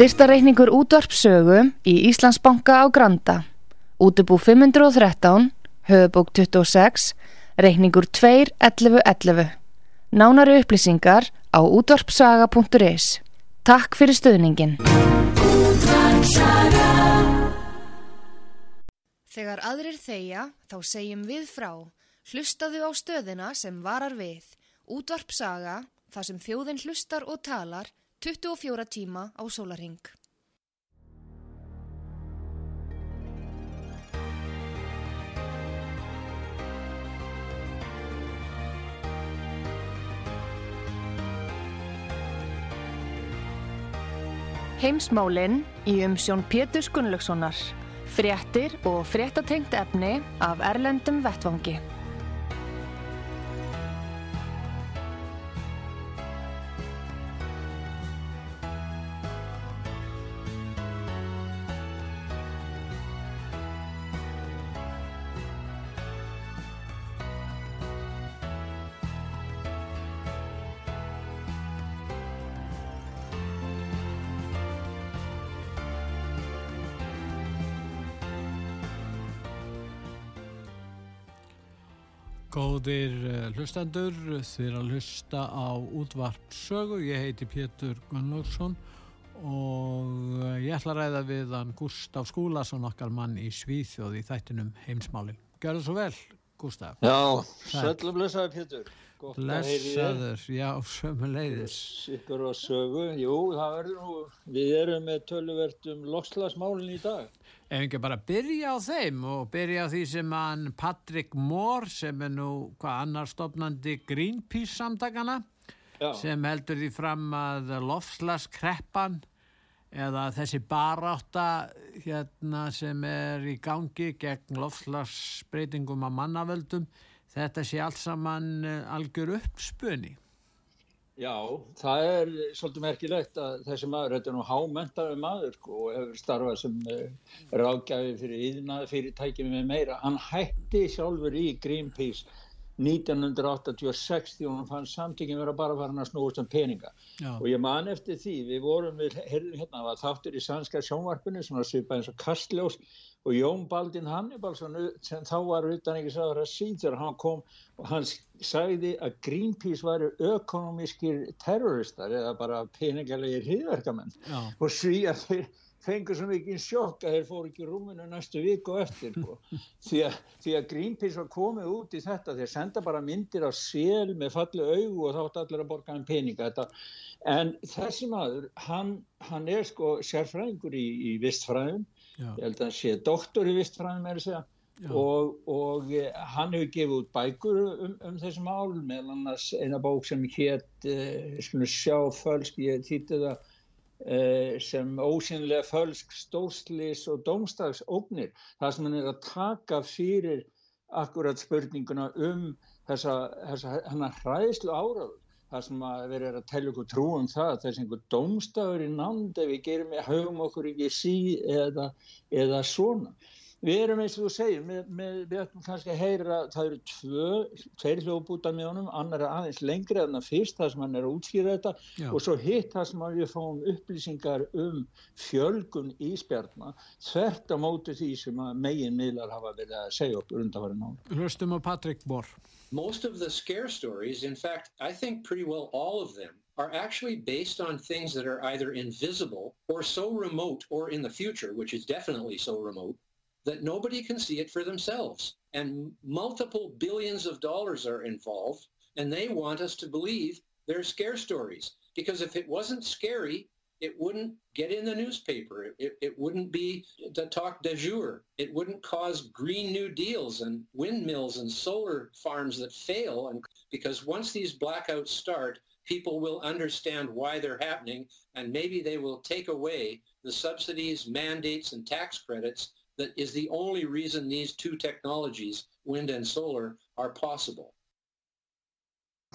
[0.00, 3.34] Styrtareikningur útvarpsögu í Íslandsbanka á Granda.
[4.00, 5.50] Útubú 513,
[5.90, 7.12] höfubók 26,
[7.60, 9.50] reikningur 2.11.11.
[10.10, 13.20] Nánari upplýsingar á útvarpsaga.is.
[13.60, 14.78] Takk fyrir stöðningin.
[19.28, 21.72] Þegar aðrir þeia, þá segjum við frá.
[22.32, 24.48] Hlustaðu á stöðina sem varar við.
[24.90, 27.86] Útvarpsaga, þar sem þjóðin hlustar og talar,
[28.20, 30.00] 24 tíma á sólaring.
[44.80, 47.54] Heimsmálinn í umsjón Pétur Gunnlaugssonar.
[48.10, 51.76] Fréttir og fréttatengt efni af Erlendum Vettvangi.
[82.70, 84.14] Góðir eh, hlustendur,
[84.46, 87.00] þið er að hlusta á útvarp sögu.
[87.02, 88.76] Ég heiti Pétur Gunnlaugsson
[89.40, 94.22] og eh, ég ætla að ræða við hann Gustaf Skúlason okkar mann í Svíþjóð í
[94.28, 95.40] þættinum heimsmálinn.
[95.58, 96.14] Gjör það svo vel,
[96.62, 97.02] Gustaf.
[97.02, 97.18] Já,
[97.72, 98.94] söllu blessaði Pétur.
[99.20, 101.74] Blessaður, já, sömu leiðis.
[102.06, 104.20] Sikur og sögu, jú, það verður nú,
[104.54, 107.26] við erum með tölvertum lokslasmálinn í dag.
[107.70, 112.22] Ef ekki bara byrja á þeim og byrja á því sem hann Patrick Moore sem
[112.26, 112.50] er nú
[112.82, 115.36] hvað annar stopnandi Greenpeace samtakana
[116.00, 116.10] Já.
[116.18, 119.20] sem heldur því fram að lofslagskreppan
[119.90, 121.46] eða þessi baráta
[122.02, 126.90] hérna sem er í gangi gegn lofslagsbreytingum af mannavöldum
[127.30, 130.16] þetta sé allt saman eh, algjör uppspunni.
[131.20, 131.36] Já,
[131.76, 136.20] það er svolítið merkilegt að þessi maður, þetta er nú hámentaður maður sko, og hefur
[136.20, 139.98] starfað sem uh, ráðgjafi fyrir íðnaði fyrirtækjum með meira.
[140.00, 142.24] Hann hætti sjálfur í Greenpeace
[142.80, 146.94] 1986 því hann fann samtíkinn vera bara farin að snúast um peninga.
[147.20, 147.34] Já.
[147.34, 150.82] Og ég man eftir því, við vorum, við heyrðum hérna, það var þáttur í sannska
[150.86, 152.80] sjónvarpinu, svona svipað eins og Kastljós
[153.28, 157.42] og Jón Baldin Hannibalsson sem þá var utan ekki sáður að síður hann kom
[157.76, 158.06] og hann
[158.40, 164.14] sagði að Greenpeace væri ökonomískir terroristar eða bara peningarlegir hriðverkamenn
[164.56, 165.50] og því að þeir
[165.84, 169.36] fengur svo mikið sjokk að þeir fóru ekki rúminu næstu viku eftir sko.
[169.86, 173.52] því, að, því að Greenpeace var komið út í þetta þeir senda bara myndir á
[173.56, 176.68] sél með falli augu og þátt allir að borga hann peninga þetta.
[177.28, 178.92] en þessi maður hann,
[179.28, 181.84] hann er sko sérfræðingur í, í vistfræðum
[182.20, 182.30] Já.
[182.36, 184.40] ég held að hann sé doktor í vistfræðum er að segja.
[184.96, 189.80] Og, og eh, hann hefur gefið út bækur um, um þessu mál meðal annars eina
[189.82, 193.50] bók sem hétt eh, sjá fölsk, ég þýtti það
[194.06, 198.32] eh, sem ósynlega fölsk stórslis og domstagsóknir
[198.62, 200.46] það sem hann er að taka fyrir
[201.02, 202.46] akkurat spurninguna um
[202.88, 203.18] þessa,
[203.50, 205.18] þessa að hræðslu áraður
[205.50, 209.40] það sem að vera að tella okkur trú um það þessi einhver domstafur í nánd
[209.42, 211.16] ef við gerum, höfum okkur ekki sí
[211.58, 211.90] eða,
[212.30, 213.14] eða svona
[213.66, 216.78] við erum eins og þú segir með, með, við ætlum kannski að heyra það eru
[216.90, 217.26] tvö,
[217.82, 221.08] tveir hljóðbúta með honum annar er aðeins lengri en það fyrst það sem hann er
[221.08, 222.08] að útskýra þetta Já.
[222.08, 224.84] og svo hitt það sem við fáum upplýsingar um
[225.26, 226.72] fjölgun íspjarna
[227.10, 231.56] þvert á móti því sem megin miðlar hafa verið að segja okkur undanfæri náðu Hlustum
[231.56, 232.32] á Patrik Bór
[232.72, 236.72] Most of the scare stories, in fact, I think pretty well all of them are
[236.72, 241.52] actually based on things that are either invisible or so remote or in the future,
[241.54, 242.94] which is definitely so remote,
[243.44, 245.36] that nobody can see it for themselves.
[245.52, 251.16] And multiple billions of dollars are involved, and they want us to believe they're scare
[251.16, 251.72] stories.
[251.96, 253.48] Because if it wasn't scary,
[253.80, 255.74] it wouldn't get in the newspaper.
[255.78, 256.84] It, it, wouldn't be
[257.14, 258.24] the talk de jour.
[258.36, 263.28] It wouldn't cause Green New Deals and windmills and solar farms that fail.
[263.28, 268.98] And because once these blackouts start, people will understand why they're happening, and maybe they
[268.98, 274.52] will take away the subsidies, mandates, and tax credits that is the only reason these
[274.52, 277.72] two technologies, wind and solar, are possible.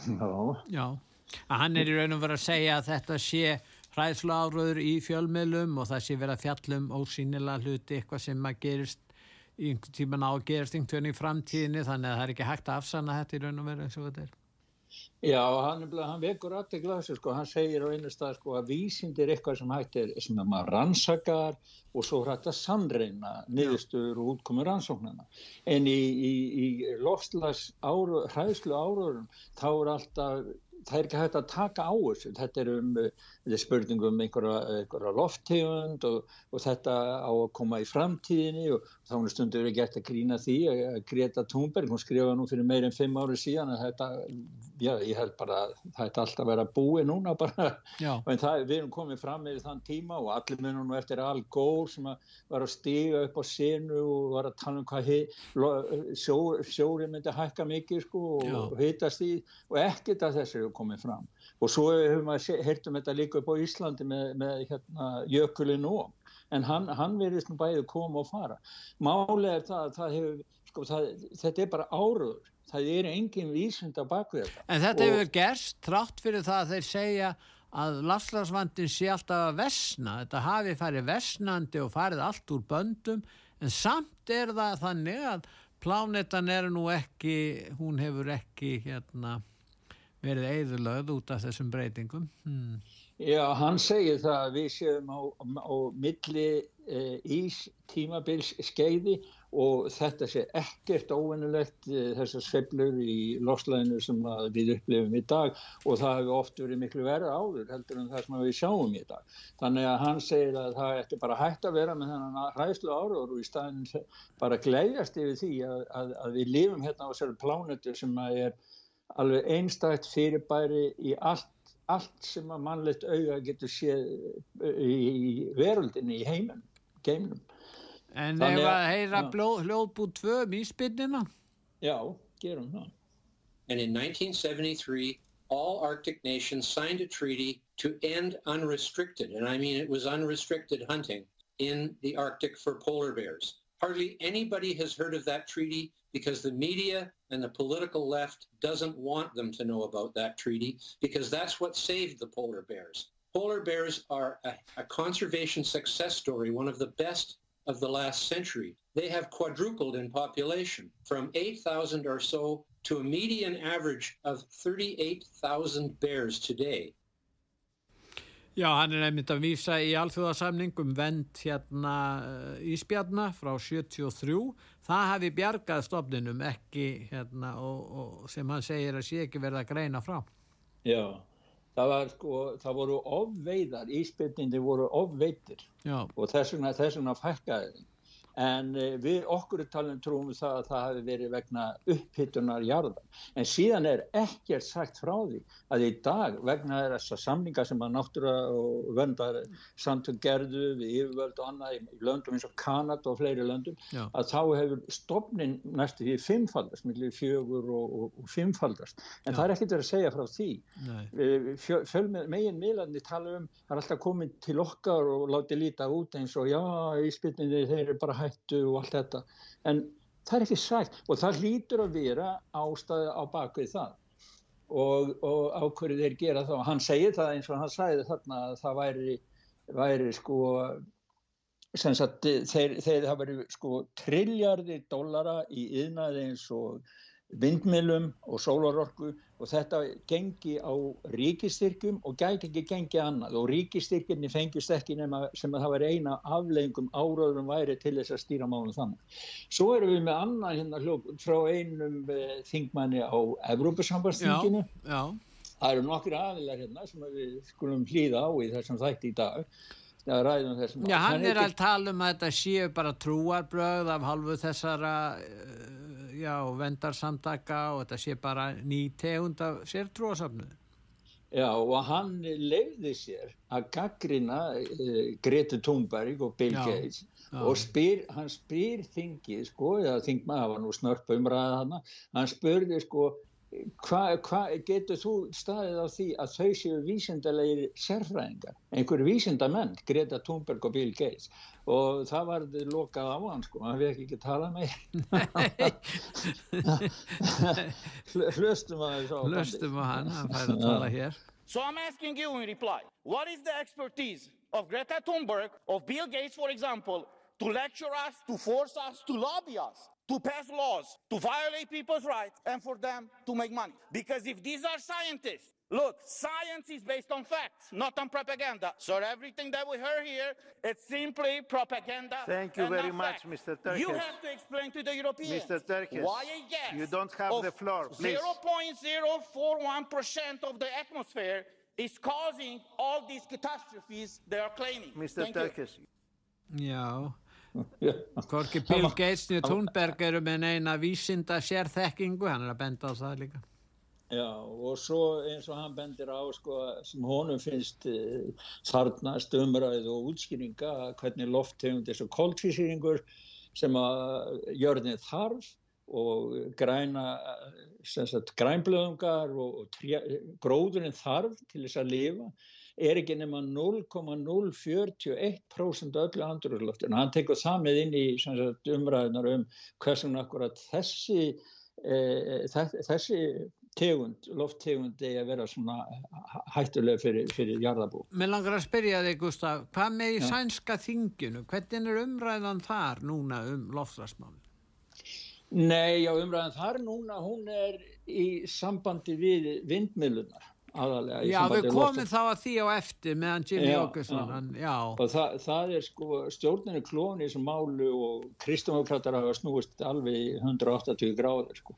[0.07, 0.57] No.
[0.69, 0.97] Já,
[1.49, 3.43] að hann er í raun og verið að segja að þetta sé
[3.95, 8.59] hræðslu áraður í fjölmiðlum og það sé verið að fjallum ósýnilega hluti eitthvað sem að
[8.65, 9.01] gerist
[9.55, 12.49] í einhvern tíman á að gerast einhvern veginn í framtíðinni þannig að það er ekki
[12.49, 14.33] hægt að afsanna þetta í raun og verið eins og þetta er.
[15.25, 19.19] Já, hann, hann vekur alltaf glasir, sko, hann segir á einu stað sko, að vísind
[19.23, 21.55] er eitthvað sem hægt er sem að maður rannsakar
[21.95, 25.25] og svo hægt að sannreina niðurstöður og útkomur rannsóknarna.
[25.65, 25.97] En í,
[26.29, 26.33] í,
[26.65, 26.67] í
[27.01, 29.25] lofslags áru, hræðslu áruðurum
[29.57, 30.45] þá er alltaf
[30.85, 32.33] það er ekki hægt að taka á þessu.
[32.37, 32.91] Þetta er um
[33.45, 38.71] þetta er spurning um einhverja, einhverja loftegund og, og þetta á að koma í framtíðinni
[38.73, 42.47] og þá er stundur ekki gert að grína því að Greta Thunberg, hún skrifa nú
[42.49, 44.09] fyrir meirinn fimm ári síðan að þetta
[44.81, 47.67] já, ég held bara að er alltaf að vera búi núna bara,
[48.31, 51.43] en það, við erum komið fram með þann tíma og allir munum nú eftir Al
[51.53, 55.11] Gore sem að var að stiga upp á senu og var að tala um hvað
[56.17, 59.31] sjó, sjóri myndi hækka mikið sko og, og hitast í
[59.69, 61.27] og ekkert af þessu komið fram.
[61.63, 66.11] Og svo hefur maður hirtum þetta líka upp á Íslandi með, með hérna, jökulinn og.
[66.53, 68.59] En hann, hann verðist nú bæðið koma og fara.
[69.03, 70.35] Málega er það að það hefur
[70.69, 71.09] sko, það,
[71.41, 74.63] þetta er bara áruður það er engin vísund á bakvið þetta.
[74.67, 77.33] En þetta og, hefur gerst trátt fyrir það að þeir segja
[77.75, 83.25] að lafslagsvandin sé alltaf að vesna þetta hafi farið vesnandi og farið allt úr böndum.
[83.63, 85.49] En samt er það þannig að
[85.83, 87.35] plánetan er nú ekki
[87.79, 89.37] hún hefur ekki hérna
[90.25, 92.79] verið eðurlöð út af þessum breytingum hmm.
[93.15, 96.49] Já, hann segir það að við séum á, á milli
[96.83, 99.21] e, ís tímabils skeiði
[99.55, 104.19] og þetta sé ekkert óvinnulegt e, þessar sveplur í loslæðinu sem
[104.51, 105.55] við upplifum í dag
[105.85, 109.07] og það hefur oft verið miklu verið áður heldur en það sem við sjáum í
[109.07, 109.39] dag.
[109.63, 113.37] Þannig að hann segir að það eftir bara hægt að vera með þennan hræðslu og
[113.39, 114.07] í staðin
[114.43, 118.59] bara gleiðast yfir því að, að, að við lifum hérna á þessari plánutu sem er
[119.21, 124.05] alveg einstakt fyrirbæri í allt, allt sem að mannlegt auða getur séð
[124.61, 126.63] uh, í veröldinni, í heimum,
[127.05, 127.41] geimnum.
[128.15, 131.25] En ef að heyra hljóðbú tvö míspinnina?
[131.83, 131.97] Já,
[132.41, 132.89] gerum það.
[133.67, 135.19] And in 1973,
[135.49, 140.85] all Arctic nations signed a treaty to end unrestricted, and I mean it was unrestricted
[140.87, 141.25] hunting
[141.59, 143.55] in the Arctic for polar bears.
[143.85, 148.97] Hardly anybody has heard of that treaty because the media and the political left doesn't
[148.97, 153.11] want them to know about that treaty because that's what saved the polar bears.
[153.31, 157.37] Polar bears are a, a conservation success story, one of the best
[157.67, 158.75] of the last century.
[158.95, 165.99] They have quadrupled in population from 8,000 or so to a median average of 38,000
[165.99, 166.95] bears today.
[168.55, 171.95] Já, hann er nefnitt að vísa í alþjóðasamningum vend hérna
[172.63, 174.37] Ísbjarnar frá 73.
[174.87, 179.65] Það hafi bjargað stofninum ekki hérna og, og sem hann segir að sé ekki verða
[179.65, 180.21] að greina frá.
[180.87, 181.03] Já,
[181.75, 187.91] það var sko, það voru ofveiðar, Ísbjarninni voru ofveitir og þess vegna fækkaði þeim
[188.41, 193.47] en eh, við okkur talum trúum það að það hafi verið vegna upphittunar jarðar en
[193.47, 195.41] síðan er ekkert sagt frá því
[195.75, 199.41] að í dag vegna þessar samlingar sem að náttúra og vöndar
[199.79, 204.05] samtök gerðu við yfirvöld og annað í löndum eins og Kanada og fleiri löndum Já.
[204.11, 209.37] að þá hefur stofnin næstu því fimmfaldast, millir fjögur og, og, og fimmfaldast en Já.
[209.37, 210.49] það er ekkert að segja frá því
[211.15, 216.15] eh, megin miðlandi tala um það er alltaf komið til okkar og látið líta út
[216.19, 216.61] eins og já,
[217.05, 219.21] íspilninni þeir eru bara hættu og allt þetta.
[219.69, 219.83] En
[220.25, 223.93] það er ekki sætt og það hlýtur að vera ástæði á bakvið það.
[224.65, 226.55] Og, og ákverðið þeir gera þá.
[226.65, 229.17] Hann segir það eins og hann sagði þarna að það væri,
[229.77, 230.39] væri sko
[231.75, 236.81] sagt, þeir, þeir það væri sko triljardir dollara í yðnaði eins og
[237.41, 240.71] vindmilum og sólarorku og þetta gengi á
[241.11, 245.85] ríkistyrkjum og gæti ekki gengi annað og ríkistyrkjumni fengist ekki nema sem að það var
[245.89, 249.21] eina afleggingum áraðurum væri til þess að stýra málum þannig.
[249.49, 253.17] Svo erum við með annað hérna hljók frá einum uh, þingmanni á
[253.55, 254.63] Evrópusambarsþinginu.
[255.55, 259.43] Það eru nokkru aðilar hérna sem við skulum hlýða á í þessum þætti í dag.
[260.05, 266.11] Já, hann er að tala um að þetta séu bara trúarbröð af halvu þessara uh,
[266.13, 270.45] já, vendarsamtaka og þetta sé bara ný tegund af sértrúasafnu.
[271.35, 277.01] Já og hann leiði sér að gaggrina uh, Greta Thunberg og Bill Gates
[277.35, 281.73] og spyr, hann spyr þingið sko, eða þingmaður var nú snörp umræðað hann,
[282.15, 283.09] hann spurði sko
[283.85, 290.19] hvað hva, getur þú staðið á því að þau séu vísindalegir sérfræðingar, einhverju vísindamenn Greta
[290.25, 291.29] Thunberg og Bill Gates.
[291.65, 292.41] Og það var
[292.73, 293.63] lokað á hann sko.
[293.65, 294.69] Hann vekk ekki tala með
[298.37, 301.17] hlustum að hlustum að hann hann fær að tala hér.
[301.45, 306.07] So I'm asking you in reply, what is the expertise of Greta Thunberg, of Bill
[306.07, 307.05] Gates for example,
[307.39, 309.89] to lecture us, to force us, to lobby us?
[310.07, 313.73] To pass laws to violate people's rights and for them to make money.
[313.91, 318.73] Because if these are scientists, look, science is based on facts, not on propaganda.
[318.77, 320.33] So everything that we heard here,
[320.63, 322.17] it's simply propaganda.
[322.25, 323.29] Thank you very much, fact.
[323.29, 323.57] Mr.
[323.57, 323.79] Turkis.
[323.79, 325.59] You have to explain to the Europeans Mr.
[325.65, 328.17] Turkis, why a gas you don't have the floor, please.
[328.17, 331.45] 0.041% of the atmosphere
[331.77, 334.91] is causing all these catastrophes they are claiming.
[334.95, 335.23] Mr.
[335.23, 335.77] Thank Turkis.
[335.77, 335.85] You.
[336.69, 337.13] Já.
[338.29, 342.93] Korki Bill Gates og Thunberg eru með neina vísinda sérþekkingu, hann er að benda á
[342.97, 343.43] það líka.
[344.13, 348.27] Já og svo eins og hann bendir á sko sem honum finnst uh,
[348.69, 353.01] þarnast umræð og útskýringa hvernig loftegund þessu kóltvísýringur
[353.57, 355.49] sem að jörðin þarf
[355.87, 357.17] og græna
[358.37, 362.29] grænblöðungar og, og gróðurinn þarf til þess að lifa
[362.77, 366.95] er ekki nema 0,041% öllu andurlöftinu.
[366.97, 369.45] Hann tekur það með inn í sagt, umræðunar um
[369.83, 371.39] hversun akkurat þessi,
[371.83, 371.95] e,
[372.51, 373.19] þessi
[373.75, 375.77] tegund, lofttegund eigi að vera svona
[376.55, 377.99] hættulega fyrir, fyrir jarðabú.
[378.15, 380.27] Mér langar að spyrja þig Gustaf, hvað með í ja.
[380.31, 381.39] sænska þinginu?
[381.51, 384.41] Hvernig er umræðan þar núna um loftslagsmáli?
[385.55, 387.73] Nei, já umræðan þar núna, hún er
[388.07, 393.73] í sambandi við vindmilunar aðalega Já, við komum þá að því á eftir meðan Jimmy
[393.79, 394.51] Åkesson
[395.13, 401.61] það, það er sko stjórninu klóni sem málu og kristdemokrater hafa snúist alveg 180 gráður
[401.61, 401.77] sko.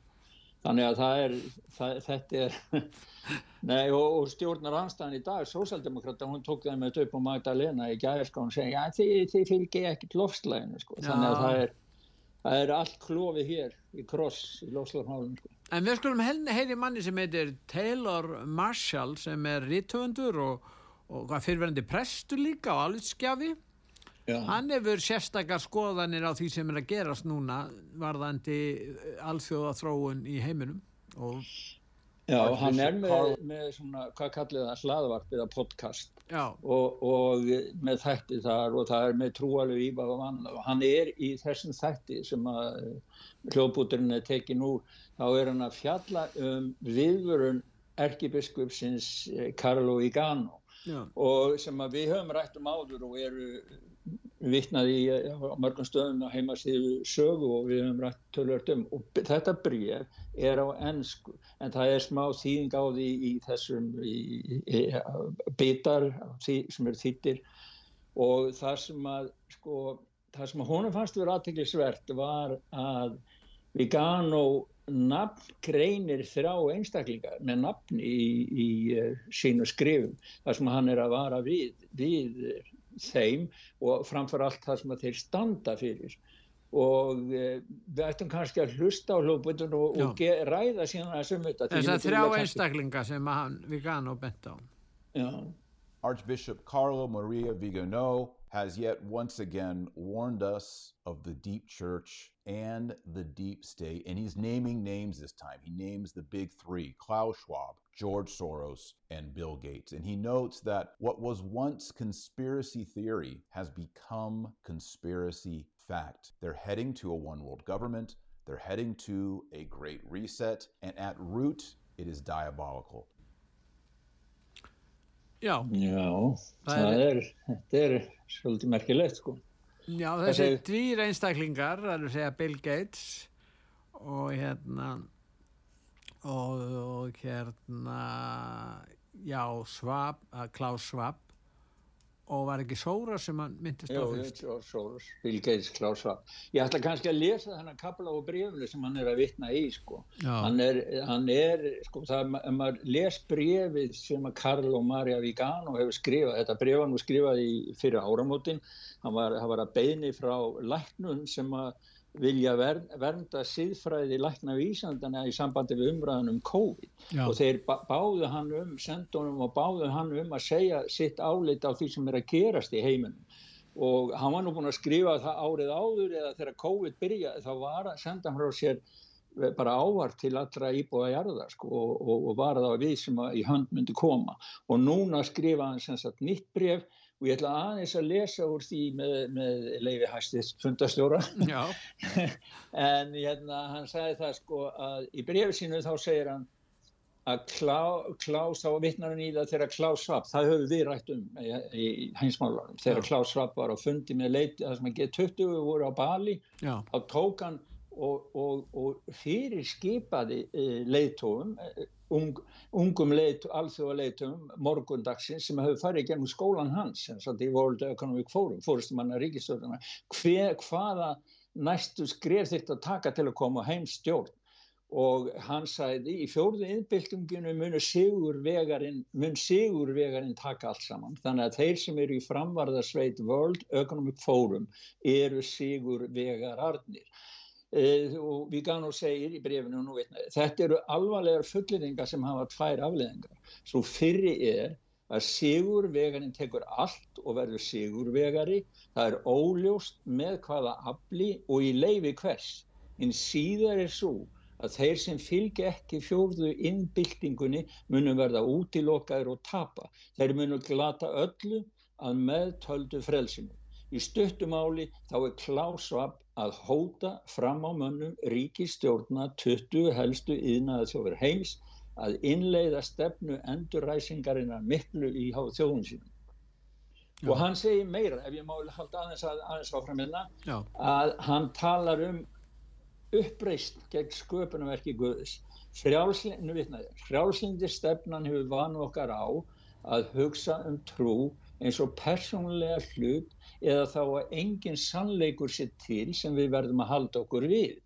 [0.66, 1.34] Þannig að það er
[1.76, 2.56] það, þetta er
[3.70, 7.92] nei, og, og stjórnar anstæðan í dag sósaldemokrata, hún tók það með töp og Magdalena
[7.92, 11.76] í gæðarska og já þið, fylgji ekki lofslæginu sko, þannig að það er
[12.48, 17.02] það er allt klófið hér í kross í lofslagsmálunum sko En við skulum heyri manni
[17.04, 20.68] sem heitir Taylor Marshall sem er rittöfundur og,
[21.12, 23.50] og fyrirverandi prestur líka og alvitskjafi.
[24.48, 27.58] Hann hefur sérstakar skoðanir á því sem er að gerast núna
[28.00, 28.58] varðandi
[29.24, 30.80] alþjóða þróun í heiminum
[31.16, 31.44] og
[32.28, 36.10] Já, hann er með, með svona, hvað kallir það, hlaðvarp eða podcast.
[36.28, 37.46] Og, og
[37.80, 41.30] með þætti þar og það er með trúalegu íbæð og vann og hann er í
[41.40, 42.68] þessum þætti sem að
[43.54, 44.74] hljóðbúturinn er tekið nú,
[45.16, 47.62] þá er hann að fjalla um viðvörun
[47.98, 49.08] erkibiskupsins
[49.56, 51.00] Carlo eh, Igano Já.
[51.16, 53.48] og sem að við höfum rætt um áður og eru
[54.38, 58.84] vittnaði í mörgum stöðum að heima síðu sögu og við höfum rætt tölvört um.
[58.94, 60.04] Og þetta bríð
[60.50, 64.82] er á ennsku en það er smá þýðing á því í þessum í, í, í,
[65.58, 66.10] bitar
[66.44, 67.42] sem eru þýttir.
[68.18, 69.82] Og það sem að sko,
[70.36, 73.18] það sem að honum fannst verið aðteglisvert var að
[73.78, 74.44] Vigano
[74.88, 80.14] nafn greinir þrá einstaklingar með nafn í uh, sínu skrifum.
[80.46, 82.46] Þar sem hann er að vara við, við
[83.02, 83.46] þeim
[83.80, 86.18] og framför allt það sem þeir standa fyrir.
[86.78, 87.44] Og e,
[87.96, 91.92] við ættum kannski að hlusta á hljóðbundun og, og ræða síðan að sum þetta þess
[91.94, 94.54] að þrjá einstaklinga sem hann Vigano bent á.
[95.16, 95.30] Já.
[96.04, 102.94] Archbishop Carlo Maria Vigano has yet once again warned us of the deep church and
[103.14, 105.58] the deep state and he's naming names this time.
[105.62, 109.90] He names the big three Klaus Schwab George Soros, and Bill Gates.
[109.90, 116.32] And he notes that what was once conspiracy theory has become conspiracy fact.
[116.40, 118.14] They're heading to a one world government,
[118.46, 123.08] they're heading to a great reset, and at root, it is diabolical.
[125.42, 127.98] Já, Já það er, þetta er
[128.30, 129.36] svolítið merkilegt sko.
[129.88, 130.64] Já, þessi Þessi...
[130.70, 133.04] dvýr einstaklingar, það er að segja Bill Gates
[133.98, 134.88] og hérna
[136.24, 138.02] og, og hérna
[139.26, 140.22] já, Svab,
[140.52, 141.16] Klaus Svab
[142.28, 144.42] og var ekki Sóras sem hann myndist á fyrst?
[144.44, 146.20] Jú, Sóras, Bill Gates, Klaus Svab
[146.52, 149.64] ég ætla kannski að lesa þennan kapla á brefni sem hann er að vitna í
[149.72, 150.02] sko.
[150.24, 155.20] hann er, hann er sko, það, ef maður les brefið sem að Karl og Marja
[155.24, 158.60] Vigano hefur skrifað, þetta bref hann var skrifað í fyrir áramótin,
[159.06, 160.36] hann var, hann var að beini frá
[160.74, 161.72] læknum sem að
[162.22, 166.90] vilja ver, vernda síðfræði lækna vísandana í sambandi við umræðan um COVID.
[167.14, 167.24] Já.
[167.26, 171.72] og þeir báðu hann um, sendunum og báðu hann um að segja sitt álit á
[171.72, 173.20] því sem er að gerast í heiminum.
[173.78, 177.52] Og hann var nú búin að skrifa það árið áður eða þegar COVID byrjaði þá
[177.60, 178.80] var að senda hann frá sér
[179.56, 183.44] bara ávart til allra íbúa jarðar sko, og, og, og var það við sem í
[183.46, 184.34] hönd myndi koma.
[184.68, 186.82] Og núna skrifa hann sem sagt nýtt bref
[187.18, 191.18] og ég ætla aðeins að lesa úr því með, með leiði hæstist fundastjóra
[192.90, 196.46] en hérna hann sagði það sko að í brefi sínu þá segir hann
[197.28, 197.80] að Klá,
[198.22, 201.88] Klaus þá vittnar hann í það þegar Klaus Schwab, það höfum við rætt um í,
[201.88, 205.90] í hænsmálarum, þegar Klaus Schwab var á fundi með leiti, það sem að G20 voru
[205.90, 206.74] á Bali, Já.
[206.88, 207.58] þá tók hann
[207.98, 212.38] og, og, og fyrir skipaði uh, leiðtóum, uh, ung,
[212.76, 217.84] ungum leiðtó, alþjóða leiðtóum morgundagsins sem hefur farið gennum skólan hans, sem satt í World
[217.86, 219.80] Economic Forum, fórstum hann að ríkistöðuna,
[220.14, 221.12] hvaða
[221.58, 224.34] næstu skref þitt að taka til að koma heim stjórn?
[224.88, 229.02] Og hann sæði í fjórðu innbyltinginu mun sigurvegarinn
[229.36, 231.18] sigurvegarinn taka allt saman.
[231.20, 234.64] Þannig að þeir sem eru í framvarðarsveit World Economic Forum
[235.04, 237.04] eru sigurvegararnir
[237.72, 243.56] gana og segir í brefinu nú veitna þetta eru alvarlegar fulliringar sem hafa tvær afleðingar
[243.64, 244.76] svo fyrri er
[245.08, 248.62] að sigurvegarinn tekur allt og verður sigurvegari
[248.94, 252.50] það er óljóst með hvaða afli og í leifi hvers
[253.04, 254.14] en síðar er svo
[254.64, 259.86] að þeir sem fylgja ekki fjórðu innbyltingunni munum verða útilokaður og tapa.
[260.18, 261.62] Þeir munum glata öllu
[262.02, 263.54] að meðtöldu frelsinu.
[263.88, 271.16] Í stuttumáli þá er klásvab að hóta fram á mönnum ríkistjórna 20 helstu yðnaða þjóður
[271.22, 271.54] heims
[271.98, 276.10] að innleiða stefnu endurræsingarinnar miklu í þjóðun sínum.
[277.18, 277.30] Já.
[277.32, 280.20] Og hann segir meira, ef ég máli halda aðeins, að, aðeins áfram hérna,
[280.78, 282.20] að hann talar um
[283.18, 285.38] uppreist gegn sköpunverki Guðs
[285.78, 289.26] frjálslindi stefnan hefur vanu okkar á
[289.88, 291.16] að hugsa um trú
[291.62, 296.92] eins og persónulega hlut eða þá að engin sannleikur sér til sem við verðum að
[296.94, 297.76] halda okkur við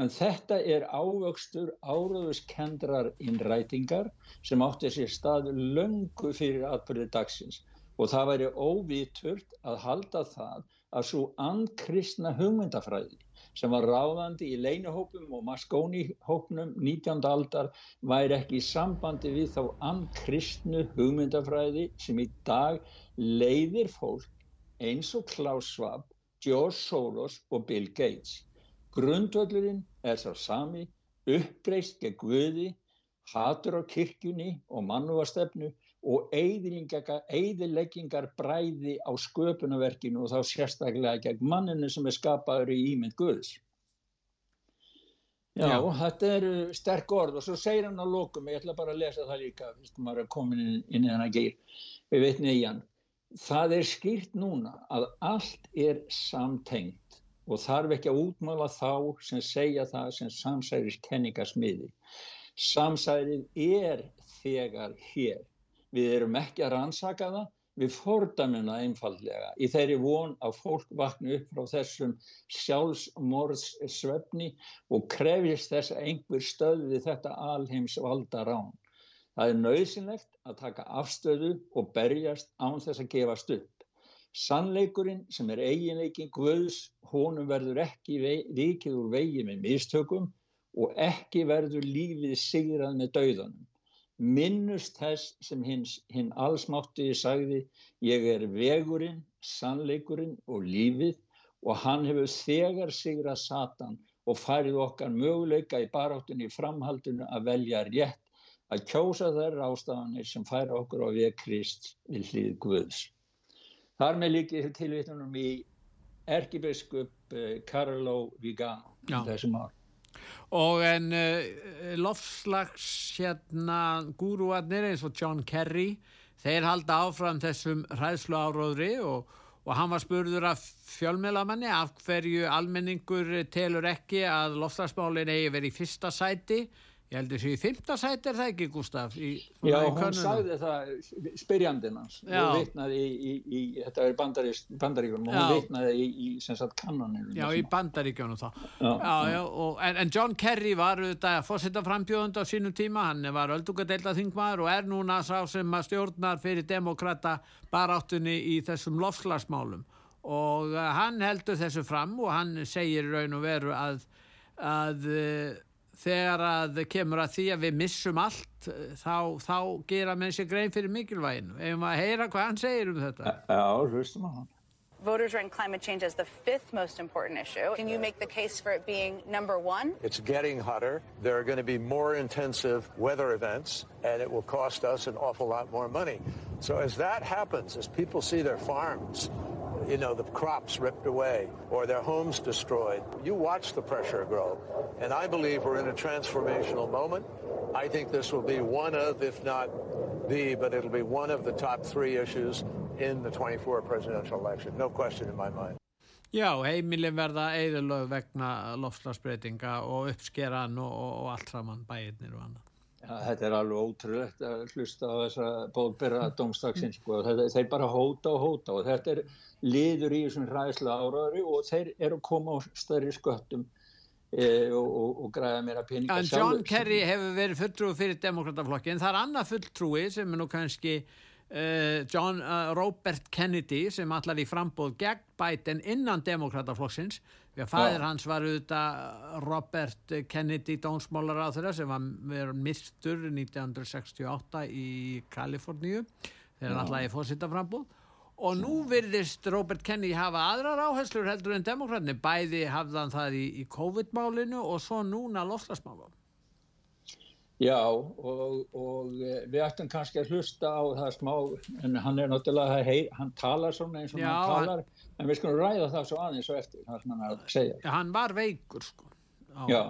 [0.00, 4.10] en þetta er ávöxtur áraðuskendrar innrætingar
[4.44, 7.62] sem átti sér stað löngu fyrir atbyrði dagsins
[7.96, 10.66] og það væri óvíturt að halda það
[10.96, 13.18] að svo andkristna hugmyndafræði
[13.56, 17.24] sem var ráðandi í leinuhópum og maskónihópnum 19.
[17.30, 17.72] aldar
[18.12, 22.80] væri ekki í sambandi við þá ankristnu hugmyndafræði sem í dag
[23.16, 24.28] leiðir fólk
[24.80, 26.04] eins og Klaus Schwab,
[26.44, 28.44] George Soros og Bill Gates.
[28.96, 30.86] Grundvöldurinn er sá sami,
[31.26, 32.68] uppbreyst gegn Guði,
[33.32, 35.72] hatur á kirkjunni og mannúastefnu
[36.06, 43.16] og eiðileggingar bræði á sköpunarverkinu og þá sérstaklega gegn manninu sem er skapaður í ímynd
[43.18, 43.56] Guðs.
[45.56, 48.92] Já, Já, þetta eru sterk orð og svo segir hann á lókum, ég ætla bara
[48.92, 51.54] að lesa það líka, fyrst maður er komin inn, inn í þennan geir,
[52.12, 52.82] við veitum í hann.
[53.46, 58.92] Það er skýrt núna að allt er samtengt og þarf ekki að útmála þá
[59.30, 61.90] sem segja það sem samsæris kenningasmiði.
[62.70, 64.06] Samsærið er
[64.38, 65.44] þegar hér
[65.96, 67.44] Við erum ekki að rannsaka það,
[67.80, 72.12] við fordamum það einfallega í þeirri von að fólk vakna upp frá þessum
[72.56, 74.48] sjálfsmorðsvefni
[74.96, 78.72] og krefjist þess að einhver stöði þetta alheims valda rán.
[79.36, 83.86] Það er nöðsynlegt að taka afstöðu og berjast án þess að gefast upp.
[84.46, 86.80] Sannleikurinn sem er eiginleikin Guðs,
[87.12, 88.18] honum verður ekki
[88.58, 90.32] vikið úr vegi með mistökum
[90.76, 93.64] og ekki verður lífið sigrað með dauðanum
[94.18, 97.58] minnust þess sem hins, hinn allsmátti sagði
[98.04, 101.18] ég er vegurinn, sannleikurinn og lífið
[101.66, 107.44] og hann hefur þegar sigra Satan og farið okkar möguleika í baráttunni í framhaldinu að
[107.50, 108.22] velja rétt
[108.74, 113.00] að kjósa þær ástafanir sem færa okkur á veg Krist við hlýð Guðs.
[113.96, 115.48] Þar með líkið tilvittunum í
[116.26, 117.62] erkibiskup eh,
[118.42, 119.76] Vigano þessum ár
[120.56, 122.86] og en uh, lofslags
[123.18, 125.96] hérna gúruarnir eins og John Kerry
[126.42, 129.26] þeir halda áfram þessum hræðslu áróðri og,
[129.66, 130.62] og hann var spurður af
[130.96, 136.62] fjölmjölamanni af hverju almenningur telur ekki að lofslagsmálin eigi verið í fyrsta sæti
[137.06, 139.12] Ég held þessu í fymta sæti er það ekki, Gustaf?
[139.14, 139.28] Í,
[139.62, 140.88] Já, hún sagði það
[141.38, 142.16] spyrjandinn hans.
[142.26, 147.28] Og vitnaði í, í, í þetta er bandaríkunum hún vitnaði í sem sagt kannanir.
[147.36, 148.48] Já, í bandaríkunum þá.
[148.80, 153.30] Já, já, já og, en, en John Kerry var þetta fórsettarframbjóðund á sínum tíma, hann
[153.36, 157.36] var öldungadeildað þingmaður og er núna sá sem að stjórnar fyrir demokrata
[157.70, 159.86] baráttunni í þessum lofslagsmálum
[160.26, 164.02] og uh, hann heldur þessu fram og hann segir raun og veru að
[164.56, 165.62] að uh,
[166.02, 168.68] þegar að kemur að því að við missum allt
[169.00, 173.00] þá, þá gera menn sér grein fyrir mikilvægin ef maður heyra hvað hann segir um
[173.04, 174.52] þetta Já, hlustum á hann
[175.04, 177.76] Voters rank climate change as the fifth most important issue.
[177.76, 179.94] Can you make the case for it being number one?
[180.02, 181.00] It's getting hotter.
[181.22, 185.16] There are going to be more intensive weather events, and it will cost us an
[185.16, 186.18] awful lot more money.
[186.58, 189.30] So as that happens, as people see their farms
[189.88, 193.02] you know, the crops ripped away or their homes destroyed.
[193.24, 194.58] You watch the pressure grow.
[195.00, 197.24] And I believe we're in a transformational moment.
[197.74, 199.68] I think this will be one of, if not
[200.28, 202.64] the, but it'll be one of the top three issues
[202.98, 204.72] in the 24 presidential election.
[204.76, 205.78] No question in my mind.
[206.34, 208.48] Já, heimilin verða eðalög vegna
[208.82, 212.65] lofslagsbreytinga og uppskeran og, og allt saman bæirnir og annað.
[213.06, 217.20] Þetta er alveg ótrúlegt að hlusta á þessa bóðbyrra domstagsins sko.
[217.24, 219.20] þeir bara hóta og hóta og þetta er
[219.66, 223.62] liður í þessum ræðsla áraður og þeir eru að koma á stærri sköttum
[224.32, 229.00] e, og, og, og græða meira peninga en John Kerry hefur verið fulltrúi fyrir demokrataflokkin,
[229.02, 230.98] það er annað fulltrúi sem er nú kannski
[231.46, 237.20] Uh, John uh, Robert Kennedy sem allar í frambóð gegn bæten innan demokrataflokksins
[237.64, 244.88] að fæðir hans var auðvitað Robert Kennedy dónsmálar á þeirra sem var mistur 1968 í
[245.32, 246.02] Kaliforníu
[246.58, 247.86] þegar hann allar í fósittaframbóð
[248.36, 253.46] og nú virðist Robert Kennedy hafa aðrar áherslur heldur en demokratni bæði hafðan það í,
[253.62, 256.12] í COVID-málinu og svo núna lofslagsmálum
[257.56, 261.32] Já og, og eh, við ættum kannski að hlusta á það smá
[261.86, 265.28] en hann er náttúrulega, hei, hann talar svona eins og Já, hann talar hann, en
[265.28, 267.76] við skulum ræða það svo aðeins og eftir það sem hann er að segja.
[267.84, 269.10] Ja, hann var veikur sko.
[269.70, 269.82] Já.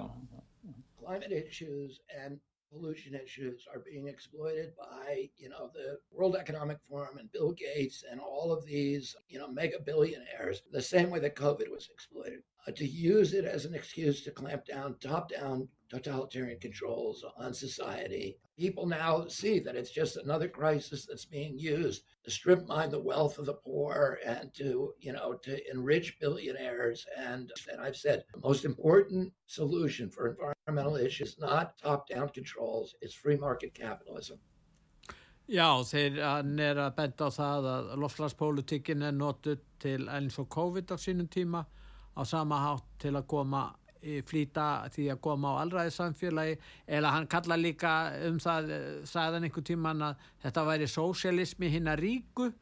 [1.01, 2.41] Climate issues and
[2.73, 8.05] pollution issues are being exploited by, you know, the World Economic Forum and Bill Gates
[8.11, 12.43] and all of these, you know, mega billionaires, the same way that COVID was exploited.
[12.67, 17.55] Uh, to use it as an excuse to clamp down top down totalitarian controls on
[17.55, 18.37] society.
[18.59, 22.99] People now see that it's just another crisis that's being used to strip mine the
[22.99, 27.07] wealth of the poor and to, you know, to enrich billionaires.
[27.17, 32.97] And, and I've said the most important solution for environmental issues, is not top-down controls,
[33.01, 34.39] it's free market capitalism.
[35.47, 37.91] Já, þeir er að benda á það að
[39.07, 41.63] er notuð til eins og COVID á sínum tíma
[42.17, 43.67] á sama hátt til að koma
[44.27, 46.59] flýta því að koma á allraði samfélagi
[46.99, 47.95] eða hann kalla líka
[48.29, 48.71] um það
[49.09, 52.53] sagðan einhver tíman að þetta væri sósialismi hinn að ríku